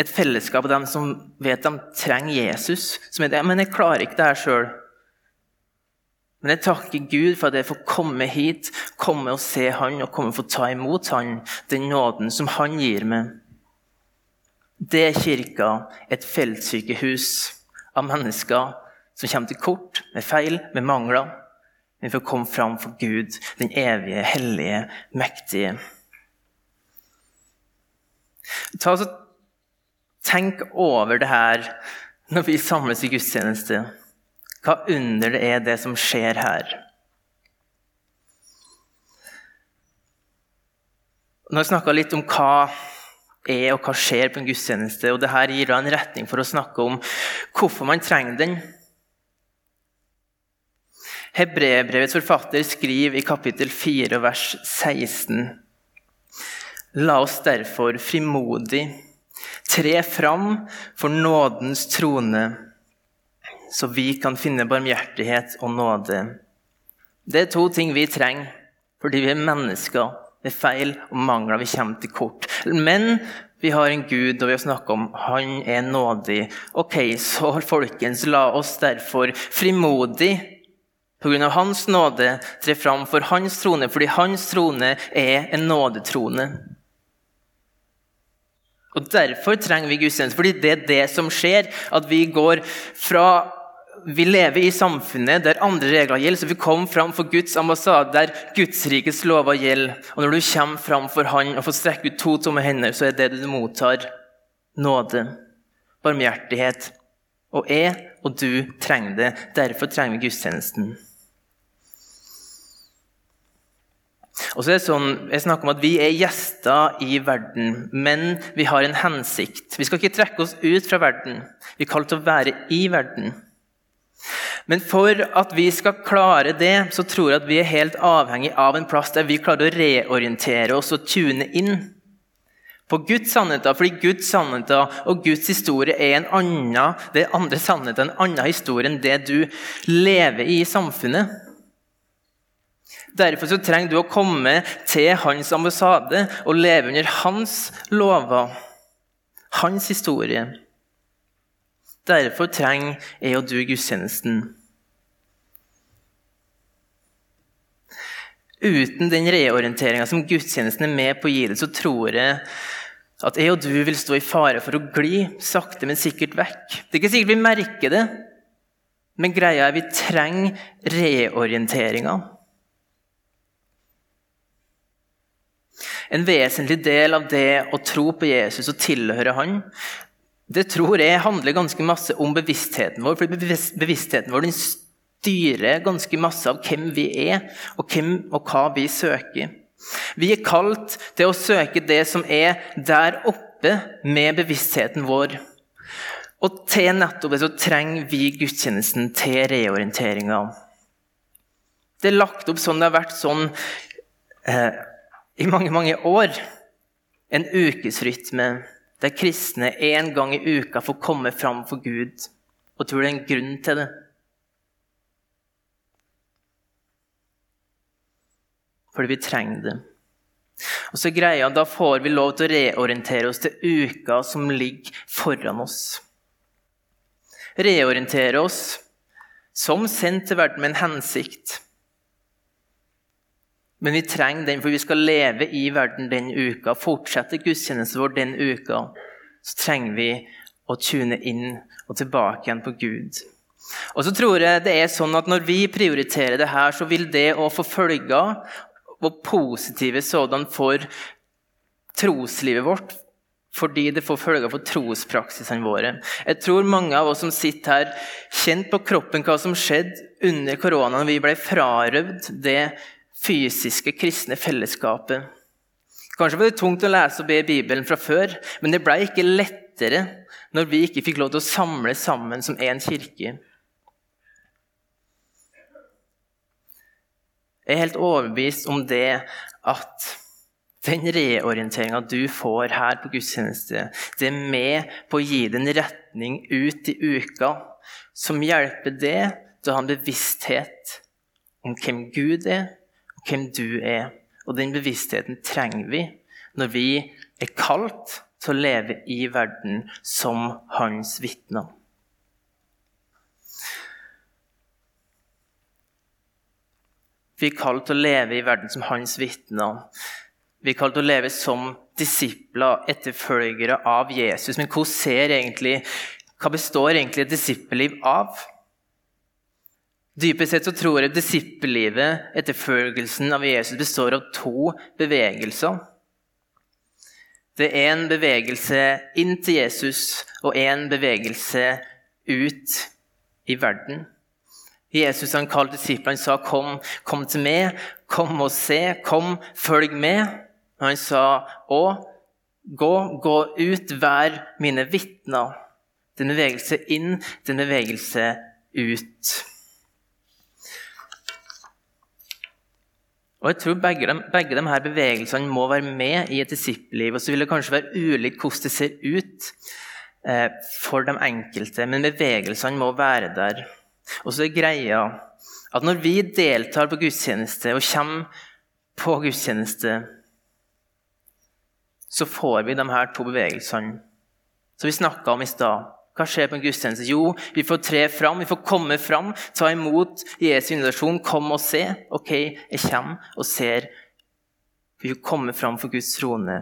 Et 0.00 0.08
fellesskap 0.08 0.64
av 0.64 0.72
dem 0.72 0.88
som 0.88 1.12
vet 1.44 1.64
de 1.64 1.74
trenger 1.96 2.32
Jesus. 2.32 2.94
Som 3.12 3.26
er 3.26 3.34
det, 3.36 3.44
men 3.44 3.60
jeg 3.60 3.72
klarer 3.72 4.06
ikke 4.06 4.16
det 4.20 4.30
her 4.30 4.40
sjøl. 4.40 4.70
Men 6.40 6.54
jeg 6.54 6.62
takker 6.64 7.08
Gud 7.10 7.34
for 7.36 7.50
at 7.50 7.58
jeg 7.58 7.68
får 7.68 7.82
komme 7.88 8.26
hit, 8.30 8.70
komme 9.00 9.34
og 9.34 9.42
se 9.42 9.66
Han 9.76 10.00
og 10.00 10.12
komme 10.14 10.32
og 10.32 10.38
få 10.38 10.46
ta 10.48 10.70
imot 10.72 11.10
Han, 11.12 11.40
den 11.68 11.90
nåden 11.92 12.32
som 12.32 12.48
Han 12.56 12.78
gir 12.80 13.04
meg. 13.04 13.34
Det 14.80 15.02
er 15.10 15.18
kirka, 15.20 15.70
et 16.08 16.24
feltsykehus 16.24 17.26
av 17.92 18.06
mennesker 18.08 18.72
som 19.20 19.28
kommer 19.28 19.50
til 19.50 19.60
kort, 19.60 20.00
med 20.14 20.24
feil, 20.24 20.56
med 20.72 20.86
mangler. 20.88 21.28
Men 22.00 22.14
får 22.14 22.24
komme 22.24 22.48
fram 22.48 22.78
for 22.80 22.96
Gud, 22.96 23.36
den 23.58 23.72
evige, 23.76 24.22
hellige, 24.24 24.86
mektige. 25.12 25.74
Ta 28.80 28.96
oss 28.96 29.04
Tenk 30.24 30.60
over 30.76 31.18
det 31.18 31.28
her 31.30 31.62
når 32.30 32.44
vi 32.46 32.58
samles 32.60 33.00
i 33.04 33.08
gudstjeneste. 33.08 33.80
Hva 34.64 34.76
under 34.92 35.32
det 35.32 35.40
er 35.46 35.62
det 35.64 35.76
som 35.80 35.96
skjer 35.96 36.36
her? 36.36 36.74
Nå 41.50 41.58
har 41.58 41.64
jeg 41.64 41.72
snakka 41.72 41.94
litt 41.96 42.12
om 42.14 42.22
hva 42.28 42.68
er, 43.48 43.72
og 43.74 43.80
hva 43.82 43.94
skjer 43.96 44.28
på 44.30 44.38
en 44.38 44.46
gudstjeneste. 44.46 45.10
og 45.10 45.18
Dette 45.22 45.46
gir 45.50 45.72
en 45.74 45.90
retning 45.90 46.28
for 46.30 46.38
å 46.38 46.46
snakke 46.46 46.84
om 46.84 47.00
hvorfor 47.56 47.88
man 47.88 48.04
trenger 48.04 48.36
den. 48.38 48.54
Hebreerbrevets 51.34 52.14
forfatter 52.18 52.62
skriver 52.66 53.18
i 53.18 53.26
kapittel 53.26 53.70
4, 53.72 54.20
vers 54.22 54.44
16.: 54.62 55.44
La 57.00 57.20
oss 57.22 57.38
derfor 57.42 57.98
frimodig 58.02 58.84
tre 59.70 60.02
fram 60.02 60.66
for 60.98 61.08
nådens 61.08 61.86
trone, 61.94 62.69
så 63.70 63.86
vi 63.86 64.12
kan 64.20 64.38
finne 64.38 64.66
barmhjertighet 64.68 65.58
og 65.60 65.74
nåde. 65.76 66.22
Det 67.30 67.44
er 67.44 67.52
to 67.52 67.68
ting 67.72 67.94
vi 67.94 68.08
trenger 68.10 68.50
fordi 69.00 69.22
vi 69.24 69.30
er 69.32 69.38
mennesker 69.40 70.10
med 70.44 70.52
feil 70.52 70.90
og 71.08 71.16
mangler. 71.16 71.60
Vi 71.60 71.68
kommer 71.72 72.00
til 72.02 72.12
kort. 72.12 72.48
Men 72.66 73.18
vi 73.60 73.72
har 73.72 73.88
en 73.88 74.06
Gud, 74.08 74.42
og 74.42 74.48
vi 74.48 74.56
har 74.56 74.62
snakka 74.62 74.92
om 74.92 75.06
han 75.16 75.62
er 75.68 75.82
nådig. 75.84 76.50
Ok, 76.72 76.96
så 77.20 77.54
folkens, 77.64 78.26
la 78.26 78.50
oss 78.56 78.74
derfor 78.80 79.32
frimodig 79.36 80.34
pga. 81.22 81.48
Hans 81.48 81.86
nåde 81.88 82.38
tre 82.64 82.74
fram 82.74 83.06
for 83.06 83.20
Hans 83.20 83.60
trone, 83.62 83.88
fordi 83.88 84.08
Hans 84.16 84.50
trone 84.50 84.94
er 85.12 85.48
en 85.52 85.68
nådetrone. 85.68 86.48
Og 88.96 89.06
Derfor 89.12 89.54
trenger 89.54 89.88
vi 89.88 90.00
gudstjeneste, 90.00 90.36
fordi 90.36 90.52
det 90.60 90.70
er 90.70 90.86
det 90.86 91.02
som 91.12 91.28
skjer. 91.30 91.68
At 91.94 92.08
vi 92.10 92.24
går 92.26 92.64
fra 92.98 93.26
vi 94.06 94.24
lever 94.24 94.62
i 94.62 94.70
samfunnet 94.74 95.44
der 95.44 95.60
andre 95.64 95.90
regler 95.92 96.20
gjelder, 96.20 96.40
så 96.42 96.48
vi 96.50 96.58
kommer 96.60 96.90
fram 96.90 97.12
for 97.16 97.28
Guds 97.30 97.56
ambassade, 97.60 98.12
der 98.14 98.32
Guds 98.56 98.84
rikes 98.90 99.24
lover 99.24 99.58
gjelder. 99.58 99.98
Og 100.16 100.24
når 100.24 100.36
du 100.36 100.40
kommer 100.52 100.80
fram 100.80 101.08
for 101.12 101.28
Han 101.32 101.56
og 101.56 101.64
får 101.66 101.76
strekke 101.78 102.12
ut 102.12 102.18
to 102.18 102.36
tomme 102.38 102.64
hender, 102.64 102.92
så 102.92 103.10
er 103.10 103.18
det 103.18 103.32
du 103.36 103.46
mottar. 103.50 104.08
Nåde, 104.80 105.26
barmhjertighet. 106.02 106.92
Og 107.52 107.66
jeg 107.68 107.94
og 108.24 108.36
du 108.38 108.64
trenger 108.80 109.16
det. 109.16 109.30
Derfor 109.56 109.90
trenger 109.90 110.18
vi 110.18 110.28
gudstjenesten. 110.28 110.92
Og 114.56 114.64
så 114.64 114.72
er 114.72 114.78
det 114.78 114.86
sånn, 114.86 115.10
Jeg 115.30 115.44
snakker 115.44 115.68
om 115.68 115.74
at 115.74 115.82
vi 115.82 115.98
er 116.00 116.14
gjester 116.16 116.96
i 117.04 117.18
verden, 117.24 117.90
men 117.92 118.40
vi 118.56 118.64
har 118.64 118.82
en 118.82 118.96
hensikt. 118.96 119.76
Vi 119.76 119.84
skal 119.84 120.00
ikke 120.00 120.16
trekke 120.16 120.42
oss 120.42 120.56
ut 120.62 120.86
fra 120.88 120.98
verden. 121.02 121.42
Vi 121.76 121.84
er 121.84 121.90
kalt 121.90 122.08
til 122.08 122.20
å 122.20 122.26
være 122.26 122.54
i 122.72 122.86
verden. 122.88 123.34
Men 124.66 124.82
for 124.84 125.16
at 125.16 125.54
vi 125.56 125.70
skal 125.72 126.02
klare 126.06 126.52
det, 126.58 126.92
så 126.94 127.02
tror 127.02 127.30
jeg 127.32 127.40
at 127.42 127.48
vi 127.48 127.58
er 127.60 127.70
helt 127.70 127.96
avhengig 127.96 128.52
av 128.58 128.76
en 128.76 128.86
plass 128.90 129.14
der 129.16 129.26
vi 129.28 129.40
klarer 129.42 129.70
å 129.70 129.78
reorientere 129.78 130.76
oss 130.76 130.92
og 130.94 131.08
tune 131.08 131.48
inn 131.56 131.72
på 132.90 132.98
Guds 133.08 133.32
sannheter. 133.32 133.74
Fordi 133.74 133.90
Guds 134.02 134.30
sannheter 134.30 135.02
og 135.08 135.22
Guds 135.24 135.48
historie 135.50 135.96
er 135.96 136.18
en 136.20 136.30
annen, 136.40 136.98
det 137.14 137.24
er 137.24 137.36
andre 137.36 137.60
sannheter, 137.62 138.08
en 138.08 138.18
annen 138.18 138.50
historie 138.50 138.90
enn 138.90 139.00
det 139.02 139.22
du 139.30 139.38
lever 139.88 140.44
i 140.46 140.60
i 140.60 140.68
samfunnet. 140.68 141.30
Derfor 143.16 143.50
så 143.50 143.58
trenger 143.62 143.90
du 143.90 143.98
å 144.00 144.08
komme 144.10 144.60
til 144.88 145.14
hans 145.18 145.50
ambassade 145.54 146.26
og 146.44 146.58
leve 146.58 146.92
under 146.92 147.06
hans 147.22 147.70
lover, 147.90 148.52
hans 149.62 149.88
historie. 149.90 150.44
Derfor 152.10 152.50
trenger 152.50 152.98
jeg 153.22 153.38
og 153.38 153.46
du 153.48 153.60
gudstjenesten. 153.68 154.42
Uten 158.60 159.08
den 159.08 159.28
reorienteringa 159.32 160.04
som 160.08 160.26
gudstjenesten 160.28 160.84
er 160.84 160.92
med 160.92 161.20
på 161.20 161.30
å 161.30 161.32
gi 161.32 161.46
deg, 161.48 161.56
så 161.60 161.70
tror 161.72 162.12
jeg 162.12 162.40
at 163.20 163.36
jeg 163.36 163.52
og 163.52 163.60
du 163.60 163.72
vil 163.84 163.96
stå 163.96 164.16
i 164.16 164.24
fare 164.24 164.60
for 164.64 164.76
å 164.76 164.82
gli 164.94 165.22
sakte, 165.44 165.88
men 165.88 165.98
sikkert 165.98 166.36
vekk. 166.38 166.66
Det 166.88 166.96
er 166.96 167.00
ikke 167.00 167.12
sikkert 167.12 167.32
vi 167.32 167.40
merker 167.40 167.92
det, 167.92 168.04
men 169.20 169.34
greia 169.36 169.66
er 169.68 169.76
vi 169.76 169.86
trenger 169.92 170.60
reorienteringa. 170.92 172.14
En 176.10 176.24
vesentlig 176.26 176.80
del 176.84 177.16
av 177.16 177.28
det 177.30 177.72
å 177.72 177.80
tro 177.86 178.10
på 178.18 178.28
Jesus 178.28 178.68
og 178.72 178.80
tilhøre 178.80 179.36
Han, 179.36 179.60
det 180.50 180.66
tror 180.72 180.98
jeg 180.98 181.22
handler 181.22 181.54
ganske 181.54 181.84
masse 181.86 182.14
om 182.18 182.32
bevisstheten 182.34 183.04
vår. 183.06 183.18
for 183.20 183.30
Bevisstheten 183.78 184.32
vår 184.34 184.48
styrer 184.50 185.84
ganske 185.84 186.18
masse 186.18 186.50
av 186.50 186.58
hvem 186.64 186.88
vi 186.96 187.06
er, 187.28 187.44
og, 187.76 187.86
hvem, 187.86 188.16
og 188.34 188.50
hva 188.50 188.64
vi 188.74 188.88
søker. 188.90 189.52
Vi 190.18 190.32
er 190.34 190.42
kalt 190.44 190.96
til 191.16 191.30
å 191.30 191.36
søke 191.36 191.82
det 191.84 192.02
som 192.08 192.24
er 192.26 192.58
der 192.76 193.22
oppe 193.30 193.76
med 194.04 194.40
bevisstheten 194.40 195.06
vår. 195.08 195.38
Og 196.40 196.64
til 196.72 196.90
nettopp 196.96 197.36
det 197.36 197.42
så 197.44 197.52
trenger 197.54 198.08
vi 198.10 198.32
gudstjenesten 198.40 199.12
til 199.16 199.44
reorienteringa. 199.52 200.42
Det 202.00 202.10
er 202.10 202.16
lagt 202.16 202.48
opp 202.48 202.58
sånn 202.58 202.80
det 202.80 202.88
har 202.88 202.96
vært 202.96 203.14
sånn 203.14 203.46
eh, 204.48 204.82
i 205.40 205.46
mange, 205.46 205.70
mange 205.72 205.98
år. 206.08 206.32
En 207.30 207.44
ukesrytme 207.44 208.50
der 209.00 209.14
kristne 209.16 209.72
en 209.90 210.12
gang 210.14 210.34
i 210.36 210.58
uka 210.58 210.82
får 210.84 211.00
komme 211.00 211.32
fram 211.32 211.64
for 211.68 211.80
Gud. 211.82 212.28
Og 212.78 212.88
tror 212.88 213.02
det 213.02 213.08
er 213.08 213.14
en 213.14 213.26
grunn 213.28 213.54
til 213.64 213.80
det. 213.80 213.88
Fordi 218.94 219.12
vi 219.12 219.22
trenger 219.22 219.64
det. 219.64 219.76
Og 220.92 220.98
så 221.00 221.12
greia, 221.14 221.48
Da 221.48 221.64
får 221.64 222.02
vi 222.04 222.12
lov 222.12 222.34
til 222.36 222.50
å 222.50 222.52
reorientere 222.52 223.28
oss 223.30 223.40
til 223.40 223.56
uka 223.62 224.22
som 224.26 224.50
ligger 224.50 224.92
foran 225.08 225.62
oss. 225.64 226.00
Reorientere 227.56 228.40
oss 228.40 228.78
som 229.56 229.86
sendt 229.88 230.28
til 230.28 230.36
verden 230.36 230.60
med 230.60 230.74
en 230.74 230.82
hensikt. 230.82 231.60
Men 233.80 233.96
vi 233.96 234.02
trenger 234.04 234.46
den, 234.46 234.60
for 234.60 234.72
vi 234.72 234.80
skal 234.80 235.00
leve 235.00 235.48
i 235.56 235.64
verden 235.72 236.10
den 236.12 236.28
uka. 236.30 236.74
Fortsette 236.76 237.40
gudstjenesten 237.40 238.00
vår 238.02 238.14
den 238.16 238.34
uka. 238.36 238.90
Så 239.42 239.56
trenger 239.64 239.96
vi 239.96 240.10
å 240.68 240.76
tune 240.76 241.16
inn 241.16 241.54
og 241.88 241.96
tilbake 241.98 242.46
igjen 242.46 242.64
på 242.64 242.74
Gud. 242.80 243.22
Og 243.94 244.04
så 244.04 244.12
tror 244.14 244.42
jeg 244.42 244.64
det 244.64 244.74
er 244.82 244.90
sånn 244.90 245.14
at 245.16 245.28
Når 245.30 245.44
vi 245.46 245.60
prioriterer 245.70 246.38
det 246.40 246.50
her, 246.50 246.74
så 246.76 246.86
vil 246.88 247.08
det 247.12 247.32
å 247.38 247.48
få 247.52 247.64
følger, 247.66 248.36
og 249.00 249.22
positive 249.24 250.02
sådan, 250.04 250.44
for 250.52 250.84
troslivet 251.96 252.66
vårt. 252.66 252.96
Fordi 253.56 253.88
det 253.90 254.04
får 254.06 254.18
følger 254.20 254.52
for 254.52 254.62
trospraksisene 254.62 255.64
våre. 255.64 255.96
Jeg 256.28 256.38
tror 256.44 256.68
mange 256.68 256.94
av 256.94 257.08
oss 257.10 257.24
som 257.24 257.32
sitter 257.34 257.72
her, 257.72 257.94
kjente 258.44 258.70
på 258.70 258.82
kroppen 258.92 259.24
hva 259.26 259.34
som 259.40 259.56
skjedde 259.58 259.96
under 260.28 260.60
koronaen. 260.60 261.08
Vi 261.08 261.18
ble 261.22 261.34
frarøvd 261.34 262.28
det 262.44 262.60
fysiske 263.20 263.92
kristne 263.98 264.38
fellesskapet. 264.38 265.28
Kanskje 266.18 266.40
var 266.40 266.50
det 266.50 266.58
tungt 266.60 266.84
å 266.84 266.90
lese 266.90 267.22
og 267.22 267.28
be 267.30 267.40
Bibelen 267.48 267.86
fra 267.88 267.96
før, 268.00 268.34
men 268.60 268.74
det 268.74 268.82
ble 268.84 268.98
ikke 269.06 269.24
lettere 269.24 270.02
når 270.56 270.66
vi 270.68 270.82
ikke 270.86 271.04
fikk 271.06 271.20
lov 271.20 271.32
til 271.32 271.40
å 271.40 271.46
samle 271.46 271.94
sammen 271.96 272.44
som 272.44 272.58
én 272.60 272.82
kirke. 272.82 273.38
Jeg 277.70 277.76
er 277.76 277.84
helt 277.84 278.00
overbevist 278.00 278.66
om 278.68 278.82
det 278.88 279.20
at 279.70 280.08
den 280.88 281.04
reorienteringa 281.14 282.00
du 282.08 282.24
får 282.32 282.72
her 282.72 282.98
på 283.02 283.12
gudstjeneste, 283.12 283.90
det 284.18 284.26
er 284.30 284.38
med 284.52 284.90
på 285.12 285.20
å 285.20 285.24
gi 285.24 285.44
deg 285.46 285.60
en 285.60 285.74
retning 285.76 286.40
ut 286.50 286.88
i 286.88 286.96
uka 286.98 287.52
som 288.16 288.40
hjelper 288.42 288.96
deg 288.96 289.38
til 289.60 289.72
å 289.72 289.76
ha 289.76 289.84
en 289.84 289.90
bevissthet 289.92 290.96
om 291.64 291.76
hvem 291.76 292.06
Gud 292.14 292.48
er, 292.48 292.79
hvem 293.28 293.50
du 293.56 293.80
er. 293.82 294.10
Og 294.48 294.56
den 294.58 294.72
bevisstheten 294.74 295.40
trenger 295.46 295.90
vi 295.92 296.04
når 296.58 296.72
vi 296.72 296.86
er 297.40 297.52
kalt 297.56 298.20
til 298.40 298.54
å 298.54 298.62
leve 298.64 299.00
i 299.10 299.26
verden 299.32 299.84
som 300.06 300.48
hans 300.78 301.18
vitner. 301.22 301.68
Vi 307.40 307.48
er 307.48 307.56
kalt 307.56 307.86
til 307.88 307.96
å 307.96 308.04
leve 308.04 308.36
i 308.36 308.44
verden 308.44 308.72
som 308.72 308.84
hans 308.84 309.16
vitner. 309.20 309.84
Vi 310.60 310.74
er 310.74 310.76
kalt 310.76 310.92
til 310.96 311.06
å 311.06 311.08
leve 311.08 311.30
som 311.32 311.70
disipler, 311.96 312.82
etterfølgere 312.92 313.78
av 313.88 314.10
Jesus. 314.12 314.58
Men 314.58 314.68
egentlig, 314.68 315.78
hva 316.40 316.52
består 316.52 316.98
egentlig 316.98 317.24
et 317.24 317.32
disippelliv 317.32 317.96
av? 318.04 318.36
Dypest 320.20 320.52
sett 320.52 320.66
så 320.66 320.72
tror 320.76 321.00
jeg 321.00 321.14
disippellivet, 321.14 322.32
etterfølgelsen 322.36 323.32
av 323.32 323.44
Jesus, 323.46 323.78
består 323.78 324.16
av 324.18 324.26
to 324.36 324.72
bevegelser. 325.00 325.78
Det 327.56 327.68
er 327.76 327.92
en 327.92 328.06
bevegelse 328.10 328.80
inn 329.20 329.36
til 329.44 329.60
Jesus 329.60 330.24
og 330.42 330.56
en 330.58 330.88
bevegelse 330.90 331.64
ut 332.28 332.76
i 333.48 333.56
verden. 333.60 334.04
Jesus 334.90 335.36
han 335.36 335.48
kalte 335.50 335.78
disiplene 335.78 336.18
sa, 336.18 336.36
'Kom, 336.36 336.80
kom 337.04 337.26
til 337.26 337.40
meg. 337.40 337.78
Kom 338.06 338.40
og 338.40 338.50
se. 338.50 338.96
Kom, 339.04 339.38
følg 339.54 339.92
med.' 339.92 340.26
Og 340.80 340.86
han 340.88 340.96
sa, 340.96 341.46
'Å, 341.70 342.04
gå, 342.76 343.20
gå 343.22 343.38
ut, 343.58 344.00
vær 344.00 344.56
mine 344.60 344.84
vitner.' 344.90 345.54
Det 346.16 346.26
er 346.26 346.30
en 346.30 346.36
bevegelse 346.36 346.76
inn, 346.88 347.16
det 347.16 347.48
er 347.48 347.52
en 347.52 347.68
bevegelse 347.68 348.36
ut. 348.74 349.44
Og 353.40 353.48
jeg 353.48 353.58
tror 353.62 353.78
begge, 353.80 354.06
de, 354.06 354.16
begge 354.32 354.56
de 354.56 354.64
her 354.68 354.82
bevegelsene 354.84 355.48
må 355.48 355.64
være 355.70 355.94
med 355.96 356.28
i 356.28 356.42
et 356.42 356.50
disippelliv. 356.52 357.14
Og 357.16 357.22
så 357.24 357.32
vil 357.32 357.40
det 357.40 357.48
kanskje 357.48 357.76
være 357.78 357.92
ulikt 357.96 358.40
hvordan 358.42 358.66
det 358.66 358.72
ser 358.74 358.98
ut 359.00 359.48
eh, 360.28 360.48
for 360.82 361.08
de 361.08 361.16
enkelte, 361.24 361.86
men 361.88 362.04
bevegelsene 362.04 362.80
må 362.80 362.90
være 362.98 363.32
der. 363.36 363.64
Og 364.24 364.34
så 364.34 364.44
er 364.44 364.52
greia 364.52 365.02
at 365.72 365.86
når 365.86 366.02
vi 366.02 366.16
deltar 366.36 366.90
på 366.90 366.98
gudstjeneste 367.00 367.72
og 367.76 367.84
kommer 367.86 368.44
på 369.00 369.16
gudstjeneste, 369.24 370.00
så 372.10 372.26
får 372.26 372.66
vi 372.66 372.74
de 372.74 372.86
her 372.90 373.12
to 373.14 373.24
bevegelsene 373.24 374.00
som 374.80 374.88
vi 374.88 374.96
snakka 374.96 375.32
om 375.32 375.42
i 375.44 375.48
stad. 375.48 375.88
Hva 376.20 376.26
skjer 376.28 376.50
på 376.50 376.58
en 376.58 376.60
gudstjeneste? 376.60 377.06
Jo, 377.08 377.30
vi 377.56 377.62
får 377.64 377.78
tre 377.80 378.00
fram, 378.12 378.42
vi 378.42 378.48
får 378.48 378.58
komme 378.68 378.98
fram, 379.00 379.30
ta 379.56 379.70
imot 379.72 380.20
Jesu 380.42 380.74
invitasjon, 380.74 381.22
kom 381.24 381.48
og 381.54 381.62
se. 381.64 381.80
Ok, 382.12 382.34
jeg 382.68 382.82
kommer 382.82 383.32
og 383.40 383.48
ser. 383.48 383.88
Vi 385.00 385.14
kommer 385.24 385.56
fram 385.56 385.78
for 385.80 385.88
Guds 385.88 386.12
trone. 386.18 386.58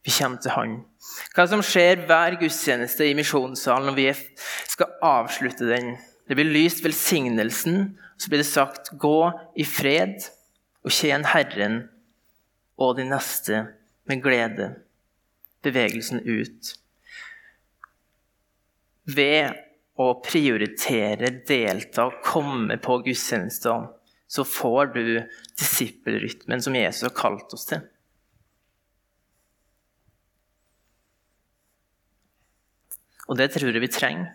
Vi 0.00 0.14
kommer 0.16 0.40
til 0.40 0.56
Han. 0.56 0.78
Hva 1.36 1.44
som 1.50 1.60
skjer 1.60 2.06
hver 2.08 2.38
gudstjeneste 2.40 3.04
i 3.10 3.14
misjonssalen 3.18 3.90
når 3.90 3.98
vi 4.00 4.08
skal 4.72 4.96
avslutte 5.04 5.68
den? 5.68 5.92
Det 6.24 6.38
blir 6.38 6.48
lyst 6.56 6.80
velsignelsen, 6.80 7.98
så 8.16 8.32
blir 8.32 8.40
det 8.40 8.48
sagt 8.48 8.94
'gå 8.96 9.32
i 9.60 9.64
fred' 9.68 10.30
og 10.84 10.90
tjen 10.90 11.28
Herren 11.28 11.82
og 12.78 12.96
de 12.96 13.04
neste 13.04 13.66
med 14.08 14.22
glede. 14.22 14.74
Bevegelsen 15.62 16.24
ut. 16.24 16.81
Ved 19.10 19.56
å 19.98 20.12
prioritere, 20.24 21.30
delta, 21.46 22.06
og 22.08 22.20
komme 22.24 22.78
på 22.82 23.00
gudstjenester, 23.06 23.88
så 24.32 24.44
får 24.48 24.92
du 24.94 25.04
disippelrytmen 25.60 26.62
som 26.64 26.76
Jesus 26.76 27.08
har 27.08 27.16
kalt 27.16 27.52
oss 27.52 27.66
til. 27.68 27.82
Og 33.28 33.38
det 33.38 33.52
tror 33.54 33.72
jeg 33.72 33.82
vi 33.82 33.90
trenger. 33.92 34.30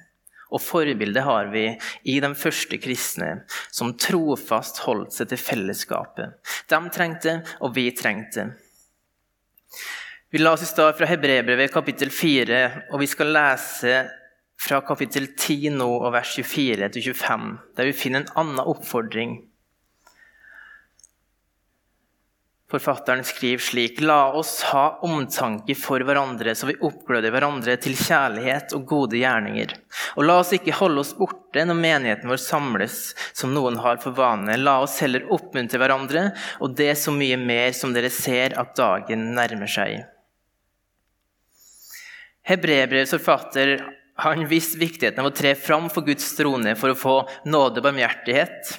Og 0.47 0.61
forbildet 0.63 1.25
har 1.27 1.49
vi 1.51 1.65
i 2.07 2.19
de 2.23 2.29
første 2.39 2.77
kristne, 2.79 3.41
som 3.73 3.91
trofast 3.99 4.79
holdt 4.85 5.17
seg 5.17 5.31
til 5.33 5.41
fellesskapet. 5.41 6.37
De 6.71 6.79
trengte, 6.95 7.33
og 7.59 7.75
vi 7.75 7.89
trengte. 7.91 8.47
Vi 10.31 10.39
la 10.39 10.53
oss 10.55 10.63
i 10.63 10.69
stad 10.69 10.95
fra 10.95 11.09
Hebrebrevet 11.09 11.73
kapittel 11.73 12.13
4, 12.13 12.61
og 12.93 13.03
vi 13.03 13.09
skal 13.11 13.33
lese 13.35 13.99
fra 14.61 14.81
kapittel 14.85 15.29
10 15.33 15.75
nå 15.77 15.89
og 15.99 16.11
vers 16.15 16.33
24 16.39 16.89
til 16.95 17.13
25, 17.13 17.51
der 17.77 17.89
vi 17.89 17.95
finner 17.95 18.25
en 18.25 18.33
annen 18.41 18.65
oppfordring 18.65 19.37
Forfatteren 22.67 23.23
skriver 23.23 23.63
slik.: 23.63 24.01
La 24.01 24.33
oss 24.35 24.61
ha 24.73 24.99
omtanke 25.07 25.71
for 25.75 26.03
hverandre, 26.03 26.51
så 26.55 26.67
vi 26.67 26.75
oppgløder 26.83 27.31
hverandre 27.31 27.77
til 27.79 27.95
kjærlighet 27.95 28.73
og 28.75 28.83
gode 28.89 29.21
gjerninger. 29.21 29.71
Og 30.19 30.27
la 30.27 30.35
oss 30.41 30.51
ikke 30.57 30.75
holde 30.75 30.99
oss 30.99 31.13
borte 31.15 31.63
når 31.63 31.79
menigheten 31.79 32.27
vår 32.27 32.41
samles, 32.43 32.97
som 33.31 33.55
noen 33.55 33.79
har 33.79 34.01
for 34.03 34.17
vane. 34.17 34.59
La 34.59 34.81
oss 34.83 34.97
heller 34.99 35.29
oppmuntre 35.31 35.79
hverandre, 35.79 36.25
og 36.59 36.75
det 36.75 36.91
så 36.99 37.13
mye 37.15 37.39
mer 37.39 37.71
som 37.71 37.95
dere 37.95 38.11
ser 38.11 38.57
at 38.59 38.75
dagen 38.75 39.29
nærmer 39.37 39.71
seg. 39.71 40.03
Hebrebrevs 42.51 43.15
forfatter 43.15 43.77
han 44.17 44.47
visste 44.49 44.79
viktigheten 44.81 45.21
av 45.21 45.31
å 45.31 45.35
tre 45.35 45.53
fram 45.55 45.91
for 45.93 46.05
Guds 46.07 46.29
trone 46.37 46.73
for 46.79 46.93
å 46.93 46.97
få 46.97 47.17
nåde 47.45 47.81
og 47.81 47.85
barmhjertighet. 47.85 48.73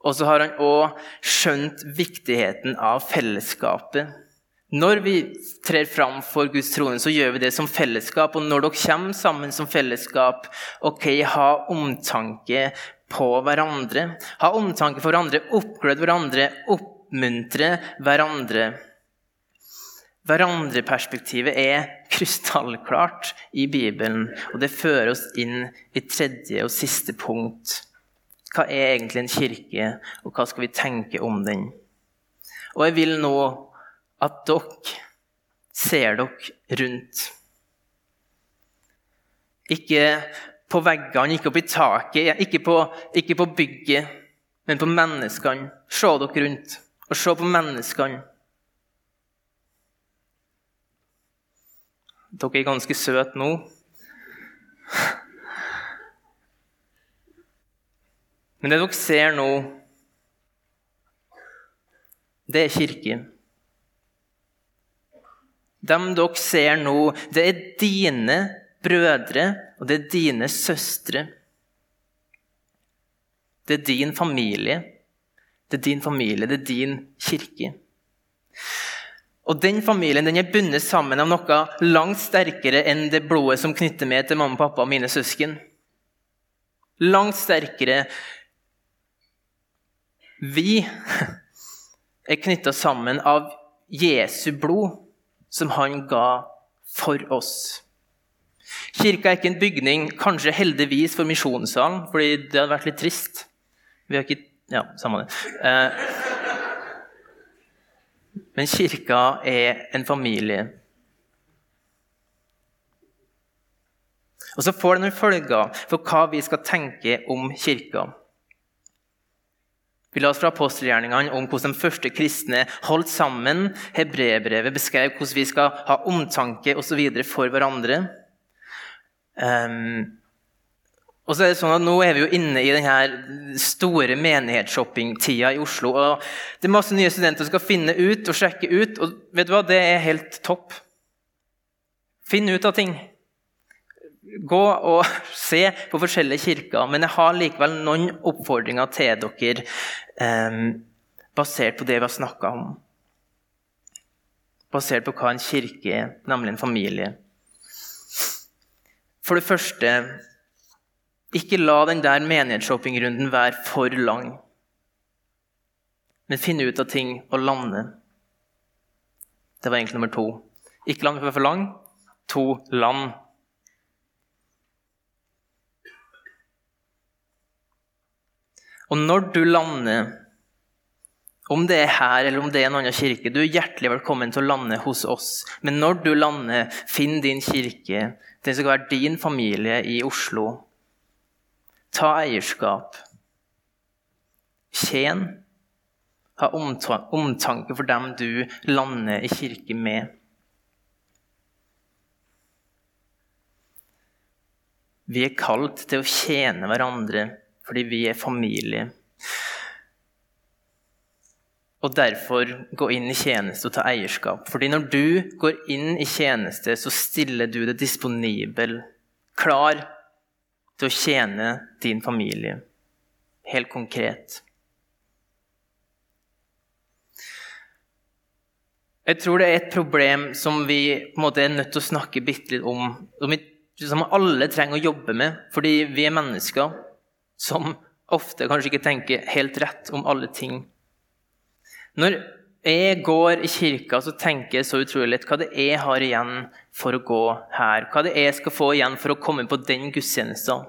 Og 0.00 0.16
så 0.16 0.26
har 0.26 0.42
han 0.42 0.58
òg 0.64 0.98
skjønt 1.20 1.84
viktigheten 1.96 2.78
av 2.80 3.04
fellesskapet. 3.06 4.10
Når 4.70 5.00
vi 5.02 5.14
trer 5.66 5.86
fram 5.90 6.20
for 6.22 6.50
Guds 6.50 6.70
trone, 6.74 7.00
så 7.02 7.10
gjør 7.10 7.34
vi 7.34 7.42
det 7.42 7.50
som 7.54 7.66
fellesskap. 7.70 8.36
Og 8.38 8.46
når 8.46 8.66
dere 8.66 8.78
kommer 8.78 9.16
sammen 9.18 9.54
som 9.54 9.68
fellesskap, 9.70 10.46
ok, 10.86 11.08
ha 11.26 11.48
omtanke 11.74 12.68
på 13.10 13.30
hverandre. 13.46 14.12
Ha 14.42 14.52
omtanke 14.54 15.02
for 15.02 15.10
hverandre, 15.10 15.42
oppglød 15.58 16.04
hverandre, 16.04 16.46
oppmuntre 16.70 17.72
hverandre. 17.98 18.70
Hverandreperspektivet 20.28 21.56
er 21.56 21.86
krystallklart 22.12 23.32
i 23.56 23.66
Bibelen, 23.72 24.28
og 24.52 24.60
det 24.60 24.72
fører 24.72 25.14
oss 25.14 25.24
inn 25.40 25.70
i 25.96 26.02
tredje 26.04 26.66
og 26.66 26.74
siste 26.74 27.16
punkt 27.16 27.80
hva 28.50 28.64
er 28.66 28.96
egentlig 28.96 29.22
en 29.22 29.30
kirke, 29.30 29.88
og 30.26 30.34
hva 30.34 30.46
skal 30.48 30.64
vi 30.64 30.72
tenke 30.74 31.20
om 31.22 31.42
den? 31.46 31.68
Og 32.74 32.86
jeg 32.88 32.96
vil 32.96 33.12
nå 33.22 33.34
at 34.22 34.40
dere 34.48 34.96
ser 35.80 36.18
dere 36.18 36.80
rundt. 36.80 37.22
Ikke 39.70 40.02
på 40.70 40.80
veggene, 40.82 41.36
ikke 41.36 41.50
opp 41.50 41.60
i 41.60 41.66
taket, 41.66 42.42
ikke 42.42 42.62
på, 42.66 42.76
ikke 43.22 43.38
på 43.38 43.46
bygget, 43.58 44.10
men 44.66 44.82
på 44.82 44.88
menneskene. 44.90 45.70
Se 45.90 46.10
dere 46.22 46.44
rundt, 46.44 46.76
og 47.06 47.18
se 47.18 47.34
på 47.38 47.54
menneskene. 47.54 48.24
Dere 52.30 52.60
er 52.60 52.66
ganske 52.68 52.94
søte 52.94 53.38
nå. 53.38 53.50
Men 58.60 58.72
det 58.72 58.78
dere 58.78 58.96
ser 58.96 59.34
nå, 59.34 59.48
det 62.50 62.64
er 62.66 62.74
kirken. 62.74 63.26
Dem 65.80 66.10
dere 66.18 66.38
ser 66.38 66.76
nå, 66.82 66.96
det 67.34 67.46
er 67.48 67.60
dine 67.80 68.38
brødre, 68.84 69.46
og 69.80 69.88
det 69.88 69.96
er 69.96 70.08
dine 70.12 70.48
søstre. 70.52 71.26
Det 73.66 73.80
er 73.80 73.86
din 73.86 74.14
familie. 74.16 74.80
Det 75.70 75.78
er 75.78 75.86
din 75.86 76.02
familie, 76.02 76.46
det 76.50 76.60
er 76.60 76.66
din 76.66 76.96
kirke. 77.22 77.72
Og 79.48 79.60
Den 79.62 79.80
familien 79.82 80.26
den 80.26 80.36
er 80.36 80.50
bundet 80.52 80.84
sammen 80.84 81.20
av 81.22 81.28
noe 81.30 81.60
langt 81.82 82.20
sterkere 82.20 82.84
enn 82.90 83.08
det 83.12 83.24
blodet 83.28 83.58
som 83.62 83.74
knytter 83.74 84.08
meg 84.08 84.28
til 84.28 84.38
mamma, 84.38 84.58
pappa 84.60 84.84
og 84.84 84.90
mine 84.90 85.08
søsken. 85.10 85.56
Langt 87.00 87.38
sterkere 87.40 88.04
vi 90.40 90.80
er 92.30 92.40
knytta 92.40 92.72
sammen 92.76 93.20
av 93.26 93.50
Jesu 93.90 94.52
blod, 94.56 95.00
som 95.50 95.72
han 95.74 96.04
ga 96.08 96.44
for 96.86 97.22
oss. 97.34 97.82
Kirka 98.94 99.32
er 99.32 99.38
ikke 99.38 99.50
en 99.50 99.60
bygning, 99.60 100.06
kanskje 100.20 100.54
heldigvis 100.54 101.16
for 101.18 101.26
misjonssalen, 101.26 102.04
fordi 102.12 102.46
det 102.50 102.60
hadde 102.60 102.70
vært 102.70 102.86
litt 102.86 103.00
trist. 103.02 103.44
Vi 104.06 104.18
har 104.18 104.26
ikke 104.28 104.46
Ja, 104.70 104.84
samme 105.02 105.24
det. 105.24 105.34
Eh, 105.66 106.49
men 108.60 108.68
kirka 108.68 109.40
er 109.48 109.86
en 109.96 110.04
familie. 110.04 110.66
Og 114.58 114.66
så 114.66 114.74
får 114.76 114.98
det 114.98 115.06
noen 115.06 115.16
følger 115.16 115.70
for 115.88 116.04
hva 116.04 116.26
vi 116.28 116.42
skal 116.44 116.60
tenke 116.66 117.22
om 117.32 117.48
kirka. 117.56 118.10
Vi 120.12 120.20
las 120.20 120.42
fra 120.42 120.50
apostelgjerningene 120.52 121.32
om 121.32 121.46
hvordan 121.48 121.72
de 121.72 121.80
første 121.80 122.12
kristne 122.12 122.66
holdt 122.84 123.08
sammen. 123.08 123.70
Hebreerbrevet 123.96 124.76
beskrev 124.76 125.14
hvordan 125.14 125.38
vi 125.38 125.46
skal 125.48 125.72
ha 125.88 126.00
omtanke 126.10 126.76
og 126.76 126.84
videre 126.98 127.24
for 127.24 127.48
hverandre. 127.48 128.02
Um, 129.40 130.19
og 131.28 131.36
så 131.36 131.44
er 131.44 131.52
det 131.52 131.60
sånn 131.60 131.76
at 131.76 131.84
Nå 131.84 131.94
er 132.02 132.16
vi 132.16 132.24
jo 132.24 132.30
inne 132.34 132.62
i 132.64 132.72
denne 132.74 133.58
store 133.60 134.16
menighetsshoppingtida 134.18 135.52
i 135.54 135.60
Oslo. 135.62 135.92
og 135.94 136.24
Det 136.58 136.66
er 136.66 136.74
masse 136.74 136.96
nye 136.96 137.10
studenter 137.12 137.44
som 137.44 137.52
skal 137.52 137.62
finne 137.62 137.94
ut 137.94 138.26
og 138.26 138.36
sjekke 138.36 138.70
ut. 138.70 138.98
og 138.98 139.14
vet 139.36 139.46
du 139.46 139.54
hva, 139.54 139.62
Det 139.62 139.78
er 139.78 140.02
helt 140.02 140.40
topp. 140.42 140.74
Finn 142.26 142.48
ut 142.50 142.64
av 142.64 142.74
ting. 142.74 142.96
Gå 144.42 144.64
og 144.90 145.04
se 145.34 145.68
på 145.90 146.00
forskjellige 146.02 146.44
kirker. 146.44 146.90
Men 146.90 147.06
jeg 147.06 147.14
har 147.14 147.38
likevel 147.38 147.78
noen 147.84 148.10
oppfordringer 148.26 148.90
til 148.90 149.22
dere 149.22 149.66
eh, 150.18 150.60
basert 151.36 151.78
på 151.78 151.86
det 151.86 152.00
vi 152.00 152.08
har 152.08 152.16
snakka 152.16 152.50
om. 152.56 152.72
Basert 154.74 155.06
på 155.06 155.14
hva 155.14 155.30
en 155.30 155.42
kirke 155.42 155.94
er, 155.94 156.10
nemlig 156.30 156.56
en 156.56 156.64
familie. 156.64 157.12
For 159.22 159.38
det 159.38 159.46
første 159.46 159.94
ikke 161.36 161.60
la 161.60 161.84
den 161.86 162.02
der 162.02 162.22
menighetsshoppingrunden 162.26 163.30
være 163.30 163.54
for 163.66 163.94
lang. 163.94 164.32
Men 166.30 166.38
finne 166.38 166.66
ut 166.66 166.78
av 166.82 166.88
ting 166.90 167.20
og 167.30 167.42
lande. 167.42 167.84
Det 169.62 169.70
var 169.70 169.78
egentlig 169.78 169.98
nummer 169.98 170.14
to. 170.14 170.26
Ikke 170.90 171.06
la 171.06 171.12
være 171.18 171.34
for 171.36 171.46
lang. 171.46 171.66
To 172.30 172.44
land. 172.70 173.12
Og 178.90 178.98
når 178.98 179.28
du 179.34 179.44
lander, 179.46 180.08
om 181.50 181.66
det 181.66 181.76
er 181.84 181.92
her 181.94 182.26
eller 182.26 182.42
om 182.42 182.50
det 182.50 182.62
er 182.62 182.70
en 182.70 182.78
annen 182.80 182.94
kirke, 182.94 183.30
du 183.30 183.38
er 183.42 183.50
hjertelig 183.50 183.92
velkommen 183.92 184.34
til 184.34 184.42
å 184.42 184.48
lande 184.50 184.80
hos 184.82 185.04
oss. 185.06 185.44
Men 185.62 185.78
når 185.82 186.02
du 186.02 186.10
lander, 186.14 186.70
finn 186.90 187.20
din 187.22 187.42
kirke. 187.42 188.16
Den 188.42 188.54
som 188.54 188.64
skal 188.64 188.72
være 188.72 188.90
din 188.90 189.18
familie 189.18 189.78
i 189.86 190.00
Oslo. 190.06 190.69
Ta 191.90 192.14
eierskap. 192.22 192.96
Tjen. 194.70 195.26
Ha 196.40 196.48
omtanke 196.54 197.74
for 197.76 197.84
dem 197.84 198.14
du 198.18 198.46
lander 198.70 199.26
i 199.26 199.28
kirke 199.28 199.76
med. 199.76 200.14
Vi 205.10 205.24
er 205.26 205.34
kalt 205.34 205.82
til 205.90 206.04
å 206.04 206.06
tjene 206.06 206.70
hverandre 206.70 207.26
fordi 207.66 207.82
vi 207.90 208.00
er 208.10 208.18
familie. 208.18 208.86
Og 211.80 211.94
derfor 211.96 212.50
gå 212.76 212.90
inn 212.94 213.08
i 213.10 213.16
tjeneste 213.16 213.70
og 213.70 213.74
ta 213.74 213.84
eierskap. 213.88 214.48
Fordi 214.52 214.68
når 214.70 214.86
du 214.92 215.04
går 215.40 215.62
inn 215.72 215.94
i 215.98 216.06
tjeneste, 216.06 216.74
så 216.76 216.92
stiller 216.92 217.50
du 217.50 217.62
deg 217.64 217.78
disponibel, 217.80 218.80
klar 219.38 219.80
til 220.80 220.88
å 220.88 220.94
tjene 220.94 221.50
din 221.84 222.00
familie. 222.04 222.60
Helt 223.50 223.68
konkret. 223.72 224.40
Jeg 229.10 229.18
tror 229.24 229.40
det 229.40 229.48
er 229.48 229.58
et 229.58 229.72
problem 229.72 230.28
som 230.38 230.64
vi 230.68 230.82
på 231.10 231.18
en 231.18 231.24
måte 231.24 231.42
er 231.42 231.52
nødt 231.52 231.72
til 231.74 231.82
å 231.82 231.88
snakke 231.88 232.22
litt 232.24 232.52
om. 232.60 232.92
Som, 233.18 233.32
vi, 233.32 233.40
som 233.82 234.04
alle 234.06 234.48
trenger 234.52 234.78
å 234.78 234.84
jobbe 234.90 235.16
med, 235.16 235.40
fordi 235.54 235.72
vi 235.90 236.06
er 236.06 236.14
mennesker 236.14 236.76
som 237.40 237.72
ofte 238.10 238.46
kanskje 238.50 238.70
ikke 238.70 238.84
tenker 238.84 239.26
helt 239.34 239.58
rett 239.62 239.90
om 239.96 240.06
alle 240.08 240.28
ting. 240.34 240.62
Når 241.98 242.18
jeg 242.66 243.00
går 243.06 243.40
i 243.40 243.48
kirka, 243.48 244.02
så 244.04 244.12
tenker 244.20 244.58
jeg 244.58 244.68
så 244.68 244.82
utrolig 244.82 245.14
litt 245.14 245.24
hva 245.28 245.38
det 245.40 245.48
er 245.54 245.70
jeg 245.70 245.80
har 245.80 246.04
igjen 246.04 246.34
for 246.76 246.96
å 246.96 247.00
gå 247.04 247.22
her. 247.56 247.86
Hva 247.92 248.02
det 248.04 248.12
er 248.12 248.28
jeg 248.28 248.36
skal 248.42 248.52
få 248.52 248.68
igjen 248.76 248.98
for 249.00 249.14
å 249.14 249.20
komme 249.22 249.46
på 249.48 249.60
den 249.64 249.88
gudstjenesten. 249.94 250.66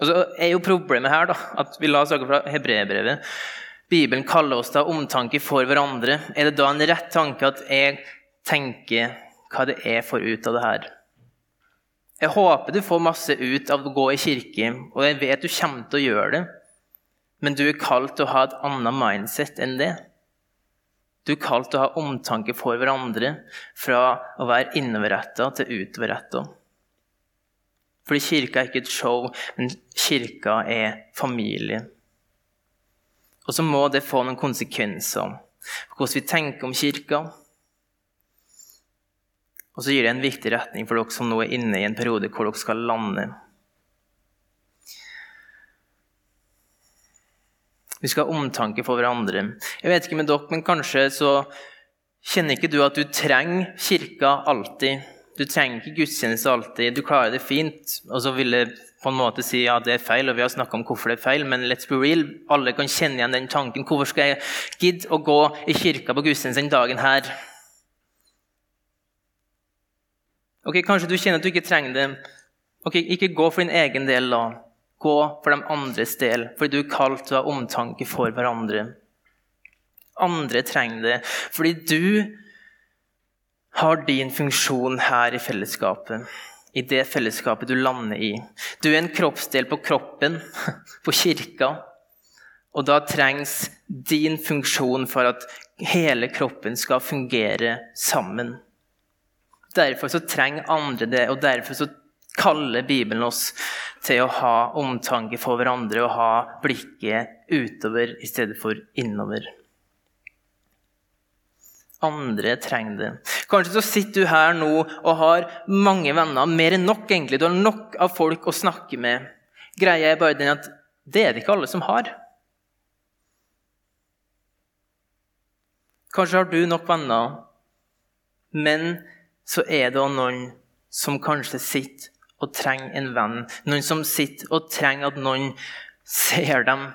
Og 0.00 0.08
så 0.08 0.22
er 0.38 0.52
jo 0.52 0.62
problemet 0.62 1.12
her 1.12 1.28
da, 1.30 1.36
at 1.58 1.76
vi 1.82 1.90
la 1.90 2.04
saker 2.06 2.30
fra 2.30 2.40
hebreerbrevet. 2.50 3.26
Bibelen 3.92 4.24
kaller 4.24 4.62
oss 4.62 4.72
da 4.72 4.86
omtanke 4.88 5.42
for 5.42 5.66
hverandre. 5.68 6.20
Er 6.34 6.48
det 6.48 6.56
da 6.58 6.70
en 6.70 6.86
rett 6.88 7.10
tanke 7.12 7.50
at 7.50 7.60
jeg 7.68 7.98
tenker 8.48 9.12
hva 9.52 9.66
det 9.68 9.80
er 9.84 10.00
for 10.06 10.22
ut 10.22 10.46
av 10.48 10.56
det 10.56 10.64
her? 10.64 10.88
Jeg 12.22 12.32
håper 12.36 12.72
du 12.72 12.80
får 12.86 13.02
masse 13.02 13.34
ut 13.34 13.70
av 13.74 13.82
å 13.82 13.92
gå 13.92 14.08
i 14.14 14.18
kirke, 14.20 14.68
og 14.94 15.02
jeg 15.04 15.18
vet 15.18 15.42
du 15.42 15.50
kommer 15.50 15.88
til 15.90 15.98
å 15.98 16.06
gjøre 16.06 16.34
det. 16.36 16.42
Men 17.42 17.58
du 17.58 17.64
er 17.66 17.78
kalt 17.78 18.16
til 18.16 18.28
å 18.28 18.32
ha 18.32 18.46
et 18.46 18.58
annet 18.64 18.94
mindset 18.94 19.58
enn 19.62 19.76
det. 19.80 19.92
Du 21.26 21.34
er 21.34 21.42
kalt 21.42 21.70
til 21.70 21.78
å 21.78 21.84
ha 21.84 22.00
omtanke 22.00 22.54
for 22.54 22.78
hverandre, 22.78 23.34
fra 23.78 24.02
å 24.38 24.46
være 24.48 24.74
innoverretta 24.78 25.48
til 25.58 25.82
utoverretta. 25.82 26.44
Fordi 28.06 28.22
kirka 28.22 28.62
er 28.62 28.70
ikke 28.70 28.82
et 28.82 28.90
show, 28.90 29.28
men 29.58 29.70
kirka 29.94 30.62
er 30.70 30.96
familie. 31.18 31.84
Og 33.46 33.54
så 33.54 33.64
må 33.66 33.84
det 33.90 34.04
få 34.06 34.22
noen 34.26 34.38
konsekvenser 34.38 35.38
for 35.62 36.02
hvordan 36.02 36.16
vi 36.18 36.26
tenker 36.26 36.66
om 36.66 36.74
kirka. 36.74 37.22
Og 39.72 39.86
så 39.86 39.94
gir 39.94 40.04
det 40.04 40.12
en 40.12 40.22
viktig 40.22 40.50
retning 40.52 40.86
for 40.88 40.98
dere 40.98 41.14
som 41.14 41.30
nå 41.30 41.38
er 41.44 41.54
inne 41.56 41.80
i 41.80 41.86
en 41.86 41.96
periode 41.98 42.30
hvor 42.34 42.50
dere 42.50 42.60
skal 42.60 42.82
lande. 42.90 43.28
Vi 48.02 48.10
skal 48.10 48.26
ha 48.26 48.34
omtanke 48.34 48.82
for 48.86 48.98
hverandre. 48.98 49.44
Jeg 49.82 49.90
vet 49.92 50.06
ikke 50.08 50.18
med 50.18 50.28
dere, 50.30 50.48
men 50.50 50.64
kanskje 50.66 51.06
så 51.14 51.32
kjenner 52.32 52.58
ikke 52.58 52.70
du 52.70 52.80
at 52.82 52.98
du 52.98 53.04
trenger 53.06 53.72
kirka 53.78 54.40
alltid. 54.50 55.04
Du 55.38 55.44
trenger 55.48 55.80
ikke 55.80 56.02
gudstjeneste 56.02 56.50
alltid. 56.50 56.96
Du 56.96 57.02
klarer 57.06 57.30
det 57.32 57.40
fint. 57.42 58.00
Og 58.10 58.20
så 58.24 58.34
vil 58.36 58.52
jeg 58.52 58.72
på 59.02 59.10
en 59.10 59.18
måte 59.18 59.42
si 59.46 59.64
ja, 59.64 59.78
det 59.82 59.96
er 59.96 60.02
feil, 60.02 60.28
og 60.30 60.36
vi 60.36 60.44
har 60.44 60.50
snakka 60.52 60.76
om 60.78 60.84
hvorfor 60.86 61.10
det 61.10 61.18
er 61.18 61.22
feil, 61.22 61.46
men 61.48 61.64
let's 61.70 61.88
be 61.88 61.98
real. 61.98 62.26
Alle 62.52 62.74
kan 62.76 62.90
kjenne 62.90 63.22
igjen 63.22 63.34
den 63.34 63.48
tanken. 63.50 63.86
Hvorfor 63.88 64.10
skal 64.10 64.32
jeg 64.32 64.42
gidde 64.82 65.10
å 65.10 65.22
gå 65.22 65.40
i 65.70 65.78
kirka 65.78 66.14
på 66.14 66.26
gudstjeneste 66.26 66.62
den 66.62 66.74
dagen 66.74 67.00
her? 67.02 67.30
Ok, 70.66 70.78
Kanskje 70.86 71.10
du 71.10 71.16
kjenner 71.18 71.40
at 71.40 71.46
du 71.46 71.50
ikke 71.50 71.64
trenger 71.66 71.96
det. 71.96 72.06
Ok, 72.86 73.00
Ikke 73.00 73.32
gå 73.34 73.48
for 73.50 73.62
din 73.62 73.74
egen 73.74 74.06
del, 74.06 74.30
da. 74.30 74.71
Gå 75.02 75.16
for 75.42 75.54
de 75.54 75.66
andres 75.72 76.14
del, 76.20 76.48
fordi 76.58 76.76
du 76.76 76.82
er 76.84 76.92
kalt 76.92 77.26
til 77.26 77.38
å 77.38 77.42
ha 77.42 77.54
omtanke 77.56 78.06
for 78.08 78.30
hverandre. 78.34 78.86
Andre 80.22 80.60
trenger 80.68 81.06
det 81.06 81.18
fordi 81.24 81.72
du 81.88 82.38
har 83.80 84.02
din 84.06 84.30
funksjon 84.30 84.98
her 85.00 85.34
i 85.34 85.40
fellesskapet. 85.40 86.26
I 86.72 86.84
det 86.88 87.04
fellesskapet 87.08 87.68
du 87.68 87.74
lander 87.76 88.20
i. 88.20 88.34
Du 88.84 88.90
er 88.92 89.00
en 89.00 89.12
kroppsdel 89.12 89.66
på 89.68 89.80
kroppen, 89.84 90.38
på 91.04 91.14
kirka. 91.16 91.74
Og 92.72 92.86
da 92.88 93.00
trengs 93.04 93.66
din 93.86 94.38
funksjon 94.40 95.04
for 95.10 95.28
at 95.28 95.44
hele 95.92 96.28
kroppen 96.32 96.76
skal 96.80 97.02
fungere 97.04 97.78
sammen. 97.98 98.54
Derfor 99.76 100.12
så 100.12 100.22
trenger 100.28 100.68
andre 100.72 101.08
det, 101.08 101.26
og 101.32 101.40
derfor 101.42 101.76
så 101.76 101.88
kaller 102.38 102.84
Bibelen 102.86 103.24
oss 103.26 103.50
til 104.02 104.24
å 104.24 104.30
ha 104.40 104.54
omtanke 104.80 105.38
for 105.40 105.60
hverandre 105.60 106.04
og 106.04 106.14
ha 106.16 106.30
blikket 106.62 107.52
utover 107.52 108.16
i 108.22 108.28
stedet 108.28 108.58
for 108.60 108.78
innover. 108.98 109.44
Andre 112.02 112.56
trenger 112.58 112.96
det. 112.98 113.10
Kanskje 113.50 113.76
så 113.76 113.84
sitter 113.86 114.24
du 114.24 114.30
her 114.30 114.56
nå 114.58 114.70
og 114.80 115.12
har 115.20 115.46
mange 115.70 116.10
venner, 116.16 116.50
mer 116.50 116.74
enn 116.74 116.88
nok 116.88 117.04
egentlig. 117.06 117.38
Du 117.38 117.46
har 117.46 117.54
nok 117.54 117.94
av 118.02 118.16
folk 118.16 118.48
å 118.50 118.56
snakke 118.56 118.98
med. 118.98 119.28
Greia 119.78 120.10
er 120.10 120.18
bare 120.20 120.38
den 120.38 120.50
at 120.56 120.66
det 121.06 121.22
er 121.22 121.34
det 121.34 121.44
ikke 121.44 121.54
alle 121.54 121.70
som 121.70 121.84
har. 121.86 122.10
Kanskje 126.12 126.42
har 126.42 126.50
du 126.50 126.58
nok 126.68 126.88
venner, 126.90 127.38
men 128.52 128.98
så 129.48 129.62
er 129.64 129.94
det 129.94 130.02
noen 130.12 130.50
som 130.92 131.16
kanskje 131.22 131.62
sitter 131.62 132.11
og 132.42 132.52
trenger 132.56 132.92
en 132.98 133.12
venn. 133.16 133.36
Noen 133.70 133.84
som 133.86 134.02
sitter 134.06 134.50
og 134.52 134.70
trenger 134.72 135.12
at 135.12 135.20
noen 135.20 135.52
ser 136.02 136.66
dem, 136.66 136.88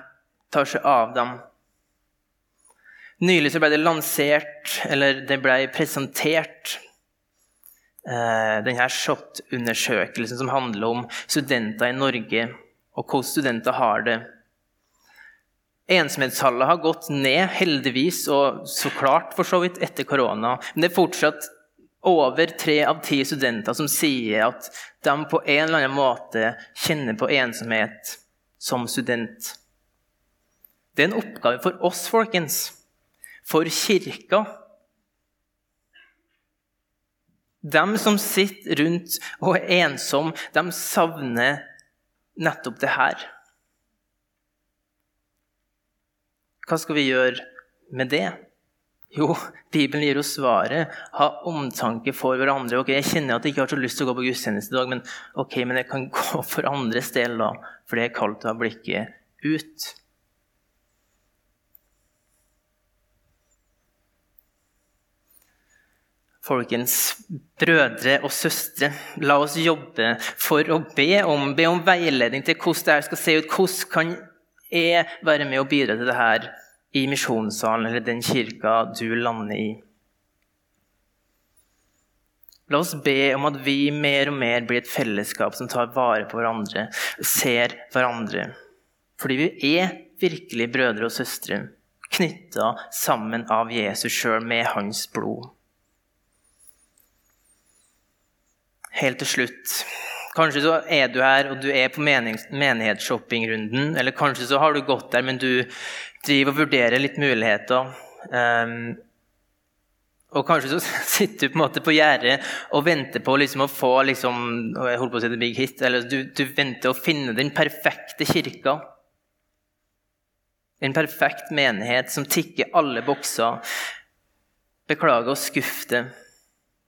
tar 0.52 0.68
seg 0.68 0.84
av 0.86 1.14
dem. 1.16 1.38
Nylig 3.24 3.56
ble 3.58 3.72
det 3.72 3.80
lansert, 3.82 4.76
eller 4.86 5.24
det 5.26 5.40
ble 5.42 5.64
presentert, 5.74 6.76
eh, 8.06 8.58
denne 8.62 8.86
SHoT-undersøkelsen 8.86 10.38
som 10.38 10.52
handler 10.52 10.86
om 10.86 11.06
studenter 11.26 11.90
i 11.90 11.96
Norge, 11.96 12.48
og 12.94 13.06
hvordan 13.08 13.30
studenter 13.32 13.74
har 13.74 14.06
det. 14.06 14.18
Ensomhetstallet 15.88 16.68
har 16.68 16.82
gått 16.84 17.08
ned, 17.10 17.48
heldigvis, 17.56 18.26
og 18.28 18.66
så 18.68 18.92
klart 18.92 19.32
for 19.34 19.48
så 19.48 19.62
vidt 19.64 19.80
etter 19.82 20.04
korona. 20.04 20.58
Men 20.74 20.84
det 20.84 20.90
er 20.90 20.98
fortsatt 21.00 21.48
over 22.06 22.46
tre 22.46 22.84
av 22.86 23.00
ti 23.04 23.24
studenter 23.26 23.74
som 23.74 23.88
sier 23.90 24.46
at 24.46 24.68
de 25.04 25.14
på 25.30 25.40
en 25.44 25.64
eller 25.64 25.82
annen 25.82 25.96
måte 25.96 26.52
kjenner 26.78 27.18
på 27.18 27.30
ensomhet 27.34 28.14
som 28.58 28.86
student. 28.90 29.54
Det 30.94 31.04
er 31.04 31.10
en 31.10 31.20
oppgave 31.20 31.62
for 31.62 31.78
oss, 31.86 32.06
folkens, 32.10 32.60
for 33.46 33.68
kirka. 33.70 34.44
De 37.62 37.84
som 37.98 38.18
sitter 38.22 38.78
rundt 38.82 39.18
og 39.42 39.58
er 39.58 39.66
ensomme, 39.84 40.34
de 40.54 40.64
savner 40.74 41.62
nettopp 42.38 42.78
det 42.82 42.94
her. 42.94 43.26
Hva 46.68 46.78
skal 46.78 46.98
vi 46.98 47.08
gjøre 47.08 47.42
med 47.96 48.10
det? 48.12 48.26
Jo, 49.16 49.32
Bibelen 49.72 50.04
gir 50.04 50.18
oss 50.20 50.34
svaret. 50.36 50.92
Ha 51.16 51.28
omtanke 51.48 52.12
for 52.16 52.36
hverandre. 52.36 52.82
Ok, 52.82 52.92
Jeg 52.92 53.06
kjenner 53.08 53.38
at 53.38 53.46
jeg 53.46 53.54
ikke 53.54 53.64
har 53.64 53.70
så 53.72 53.80
lyst 53.80 53.96
til 54.00 54.04
å 54.04 54.10
gå 54.10 54.18
på 54.18 54.26
gudstjeneste 54.26 54.74
i 54.74 54.78
dag, 54.78 54.90
men 54.92 55.00
ok, 55.40 55.62
men 55.64 55.80
jeg 55.80 55.88
kan 55.88 56.10
gå 56.18 56.42
for 56.44 56.68
andre 56.68 57.04
steder 57.04 57.38
da. 57.40 57.54
For 57.88 57.96
det 57.96 58.08
er 58.08 58.18
kaldt 58.18 58.44
å 58.44 58.52
ha 58.52 58.58
blikket 58.58 59.16
ut. 59.46 59.88
Folkens, 66.48 66.94
brødre 67.60 68.20
og 68.24 68.32
søstre, 68.32 68.88
la 69.20 69.36
oss 69.40 69.56
jobbe 69.60 70.14
for 70.20 70.68
å 70.72 70.80
be 70.96 71.10
om, 71.28 71.52
be 71.56 71.66
om 71.68 71.82
veiledning 71.84 72.44
til 72.44 72.56
hvordan 72.56 73.00
det 73.00 73.08
skal 73.08 73.20
se 73.20 73.36
ut. 73.40 73.52
Hvordan 73.52 73.92
kan 73.92 74.16
jeg 74.72 75.04
være 75.24 75.48
med 75.48 75.60
og 75.60 75.68
bidra 75.68 75.96
til 75.96 76.08
det 76.08 76.16
her 76.16 76.48
i 76.96 77.04
misjonssalen 77.10 77.86
eller 77.86 78.04
den 78.04 78.22
kirka 78.24 78.80
du 78.98 79.14
lander 79.16 79.56
i? 79.56 79.68
La 82.68 82.82
oss 82.82 82.94
be 83.04 83.34
om 83.34 83.46
at 83.48 83.56
vi 83.64 83.88
mer 83.94 84.28
og 84.28 84.36
mer 84.40 84.66
blir 84.68 84.82
et 84.82 84.90
fellesskap 84.90 85.56
som 85.56 85.70
tar 85.72 85.92
vare 85.94 86.26
på 86.28 86.36
hverandre, 86.36 86.88
ser 87.24 87.74
hverandre. 87.94 88.50
Fordi 89.18 89.38
vi 89.40 89.76
er 89.78 89.94
virkelig 90.20 90.68
brødre 90.74 91.08
og 91.08 91.14
søstre, 91.14 91.62
knytta 92.12 92.74
sammen 92.94 93.46
av 93.52 93.72
Jesus 93.72 94.12
sjøl 94.12 94.44
med 94.44 94.68
hans 94.74 95.06
blod. 95.12 95.48
Helt 98.98 99.20
til 99.22 99.30
slutt 99.32 99.74
Kanskje 100.38 100.62
så 100.62 100.76
er 100.86 101.10
du 101.10 101.18
her 101.24 101.50
og 101.50 101.58
du 101.64 101.68
er 101.72 101.90
på 101.90 102.04
menighetsshoppingrunden. 102.04 103.96
Eller 103.98 104.14
kanskje 104.14 104.46
så 104.46 104.60
har 104.62 104.74
du 104.74 104.84
gått 104.86 105.10
der, 105.14 105.26
men 105.26 105.40
du 105.40 105.64
driver 106.26 106.54
og 106.54 106.60
vurderer 106.62 107.02
litt 107.02 107.18
muligheter. 107.18 107.90
Um, 108.30 108.76
og 110.36 110.44
kanskje 110.46 110.76
så 110.76 110.80
sitter 111.16 111.48
du 111.48 111.54
på 111.54 111.58
en 111.58 111.64
måte 111.64 111.82
på 111.84 111.94
gjerdet 111.96 112.36
og 112.76 112.84
venter 112.86 113.22
på 113.24 113.36
liksom 113.40 113.64
å 113.64 113.70
få 113.72 113.92
liksom, 114.10 114.44
jeg 114.76 115.00
holdt 115.00 115.14
på 115.14 115.20
å 115.20 115.24
si 115.24 115.32
the 115.32 115.40
big 115.40 115.58
hit, 115.58 115.82
eller 115.82 116.06
du, 116.06 116.20
du 116.30 116.44
venter 116.56 116.92
å 116.92 116.98
finne 116.98 117.34
den 117.36 117.50
perfekte 117.56 118.28
kirka. 118.28 118.78
En 120.84 120.94
perfekt 120.94 121.50
menighet 121.50 122.12
som 122.14 122.28
tikker 122.28 122.70
alle 122.78 123.02
bokser. 123.06 123.58
Beklager 124.88 125.34
å 125.34 125.38
skuffe 125.38 125.90
deg. 125.90 126.14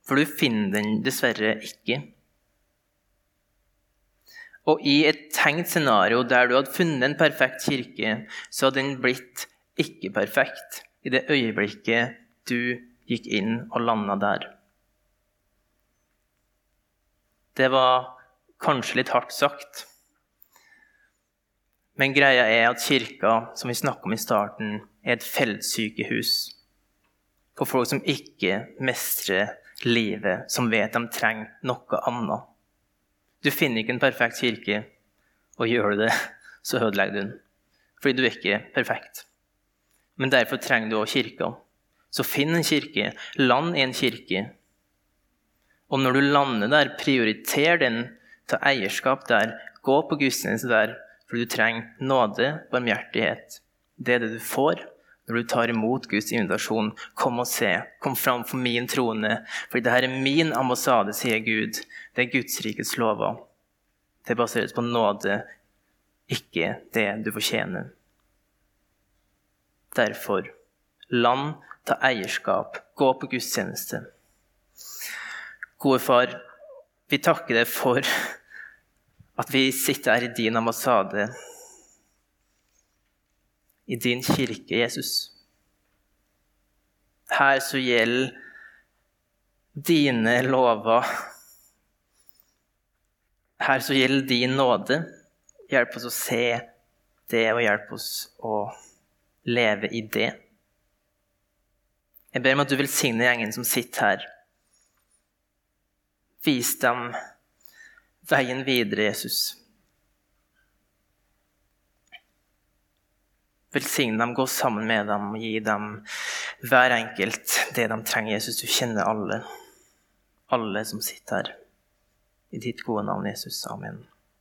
For 0.07 0.17
du 0.17 0.25
finner 0.25 0.71
den 0.73 1.01
dessverre 1.05 1.57
ikke. 1.65 1.99
Og 4.69 4.81
i 4.85 5.01
et 5.09 5.29
tenkt 5.33 5.71
scenario 5.71 6.21
der 6.27 6.49
du 6.49 6.55
hadde 6.59 6.73
funnet 6.73 7.07
en 7.07 7.17
perfekt 7.17 7.65
kirke, 7.65 8.25
så 8.53 8.67
hadde 8.67 8.81
den 8.81 8.95
blitt 9.01 9.47
ikke 9.81 10.11
perfekt 10.13 10.83
i 11.01 11.13
det 11.13 11.25
øyeblikket 11.31 12.17
du 12.49 12.77
gikk 13.09 13.25
inn 13.27 13.63
og 13.71 13.81
landa 13.87 14.17
der. 14.21 14.45
Det 17.57 17.71
var 17.73 18.13
kanskje 18.61 19.01
litt 19.01 19.11
hardt 19.11 19.33
sagt. 19.35 19.87
Men 21.99 22.13
greia 22.15 22.45
er 22.47 22.69
at 22.69 22.81
kirka, 22.81 23.51
som 23.57 23.69
vi 23.69 23.77
snakka 23.77 24.07
om 24.07 24.15
i 24.15 24.21
starten, 24.21 24.77
er 25.03 25.17
et 25.17 25.25
feltsykehus 25.25 26.35
for 27.57 27.69
folk 27.69 27.89
som 27.89 28.01
ikke 28.09 28.61
mestrer 28.81 29.51
livet, 29.85 30.47
som 30.49 30.69
vet 30.71 30.93
de 30.95 31.01
trenger 31.13 31.51
noe 31.67 31.99
annet. 32.09 32.50
Du 33.41 33.49
finner 33.51 33.81
ikke 33.81 33.95
en 33.95 34.01
perfekt 34.01 34.39
kirke, 34.41 34.83
og 35.57 35.69
gjør 35.69 35.93
du 35.93 36.03
det, 36.05 36.13
så 36.67 36.81
ødelegger 36.85 37.13
du 37.13 37.19
den. 37.19 37.33
Fordi 38.01 38.17
du 38.17 38.23
er 38.23 38.35
ikke 38.35 38.61
perfekt. 38.75 39.25
Men 40.17 40.31
derfor 40.31 40.61
trenger 40.61 40.89
du 40.89 40.99
også 40.99 41.21
kirka. 41.21 41.53
Så 42.11 42.25
finn 42.27 42.55
en 42.55 42.65
kirke, 42.67 43.13
land 43.39 43.77
i 43.77 43.85
en 43.85 43.93
kirke. 43.95 44.49
Og 45.89 45.99
når 45.99 46.17
du 46.17 46.21
lander 46.21 46.71
der, 46.71 46.95
prioriter 46.99 47.79
den, 47.81 48.03
ta 48.47 48.59
eierskap 48.67 49.27
der, 49.29 49.55
gå 49.81 50.01
på 50.09 50.17
gudstjeneste 50.19 50.69
der, 50.69 50.95
for 51.29 51.39
du 51.39 51.47
trenger 51.49 51.87
nåde, 52.03 52.51
barmhjertighet. 52.71 53.61
Det 53.97 54.15
er 54.15 54.23
det 54.23 54.33
du 54.35 54.41
får 54.43 54.83
når 55.31 55.41
du 55.41 55.47
tar 55.49 55.71
imot 55.71 56.07
Guds 56.11 56.31
invitasjon. 56.35 56.91
Kom 57.15 57.39
og 57.41 57.47
se. 57.49 57.71
Kom 58.03 58.17
fram 58.19 58.43
for 58.47 58.61
min 58.61 58.87
trone. 58.91 59.37
Fordi 59.71 59.85
dette 59.87 60.09
er 60.09 60.21
min 60.23 60.51
ambassade, 60.57 61.15
sier 61.15 61.39
Gud. 61.45 61.79
Det 62.15 62.25
er 62.25 62.33
Guds 62.33 62.59
rikets 62.65 62.97
lover. 62.99 63.39
Det 64.27 64.37
baseres 64.37 64.75
på 64.75 64.83
nåde, 64.85 65.39
ikke 66.31 66.75
det 66.93 67.07
du 67.25 67.31
fortjener. 67.33 67.89
Derfor, 69.97 70.45
land, 71.09 71.55
ta 71.87 71.97
eierskap, 72.05 72.77
gå 72.95 73.09
på 73.19 73.31
gudstjeneste. 73.33 74.03
Gode 75.81 75.99
far, 75.99 76.35
vi 77.09 77.19
takker 77.19 77.57
deg 77.57 77.67
for 77.67 78.05
at 79.41 79.49
vi 79.51 79.65
sitter 79.75 80.13
her 80.13 80.29
i 80.29 80.35
din 80.37 80.59
ambassade 80.59 81.31
i 83.91 83.95
din 83.99 84.23
kirke, 84.23 84.77
Jesus. 84.79 85.31
Her 87.31 87.59
så 87.59 87.77
gjelder 87.77 88.31
dine 89.75 90.41
lover. 90.47 91.07
Her 93.59 93.79
så 93.79 93.93
gjelder 93.93 94.27
din 94.27 94.55
nåde. 94.55 95.01
Hjelp 95.71 95.95
oss 95.99 96.07
å 96.07 96.13
se 96.15 96.45
det, 97.31 97.45
og 97.51 97.61
hjelp 97.63 97.91
oss 97.95 98.09
å 98.39 98.63
leve 99.47 99.91
i 99.91 100.03
det. 100.07 100.31
Jeg 102.31 102.43
ber 102.43 102.55
om 102.55 102.63
at 102.63 102.71
du 102.71 102.79
velsigner 102.79 103.27
gjengen 103.27 103.51
som 103.55 103.67
sitter 103.67 104.07
her. 104.07 104.27
Vis 106.47 106.77
dem 106.79 107.09
veien 108.31 108.63
videre, 108.67 109.11
Jesus. 109.11 109.60
Velsigne 113.71 114.19
dem, 114.19 114.33
gå 114.35 114.47
sammen 114.47 114.87
med 114.87 115.07
dem 115.07 115.35
gi 115.39 115.53
dem 115.63 116.01
hver 116.67 116.91
enkelt 116.97 117.55
det 117.75 117.87
de 117.87 117.99
trenger. 118.03 118.35
Jesus, 118.35 118.59
du 118.59 118.67
kjenner 118.67 119.07
alle. 119.07 119.41
Alle 120.51 120.83
som 120.85 121.01
sitter 121.01 121.35
her. 121.39 121.53
I 122.51 122.59
ditt 122.59 122.83
gode 122.83 123.05
navn, 123.07 123.29
Jesus. 123.31 123.63
Amen. 123.71 124.01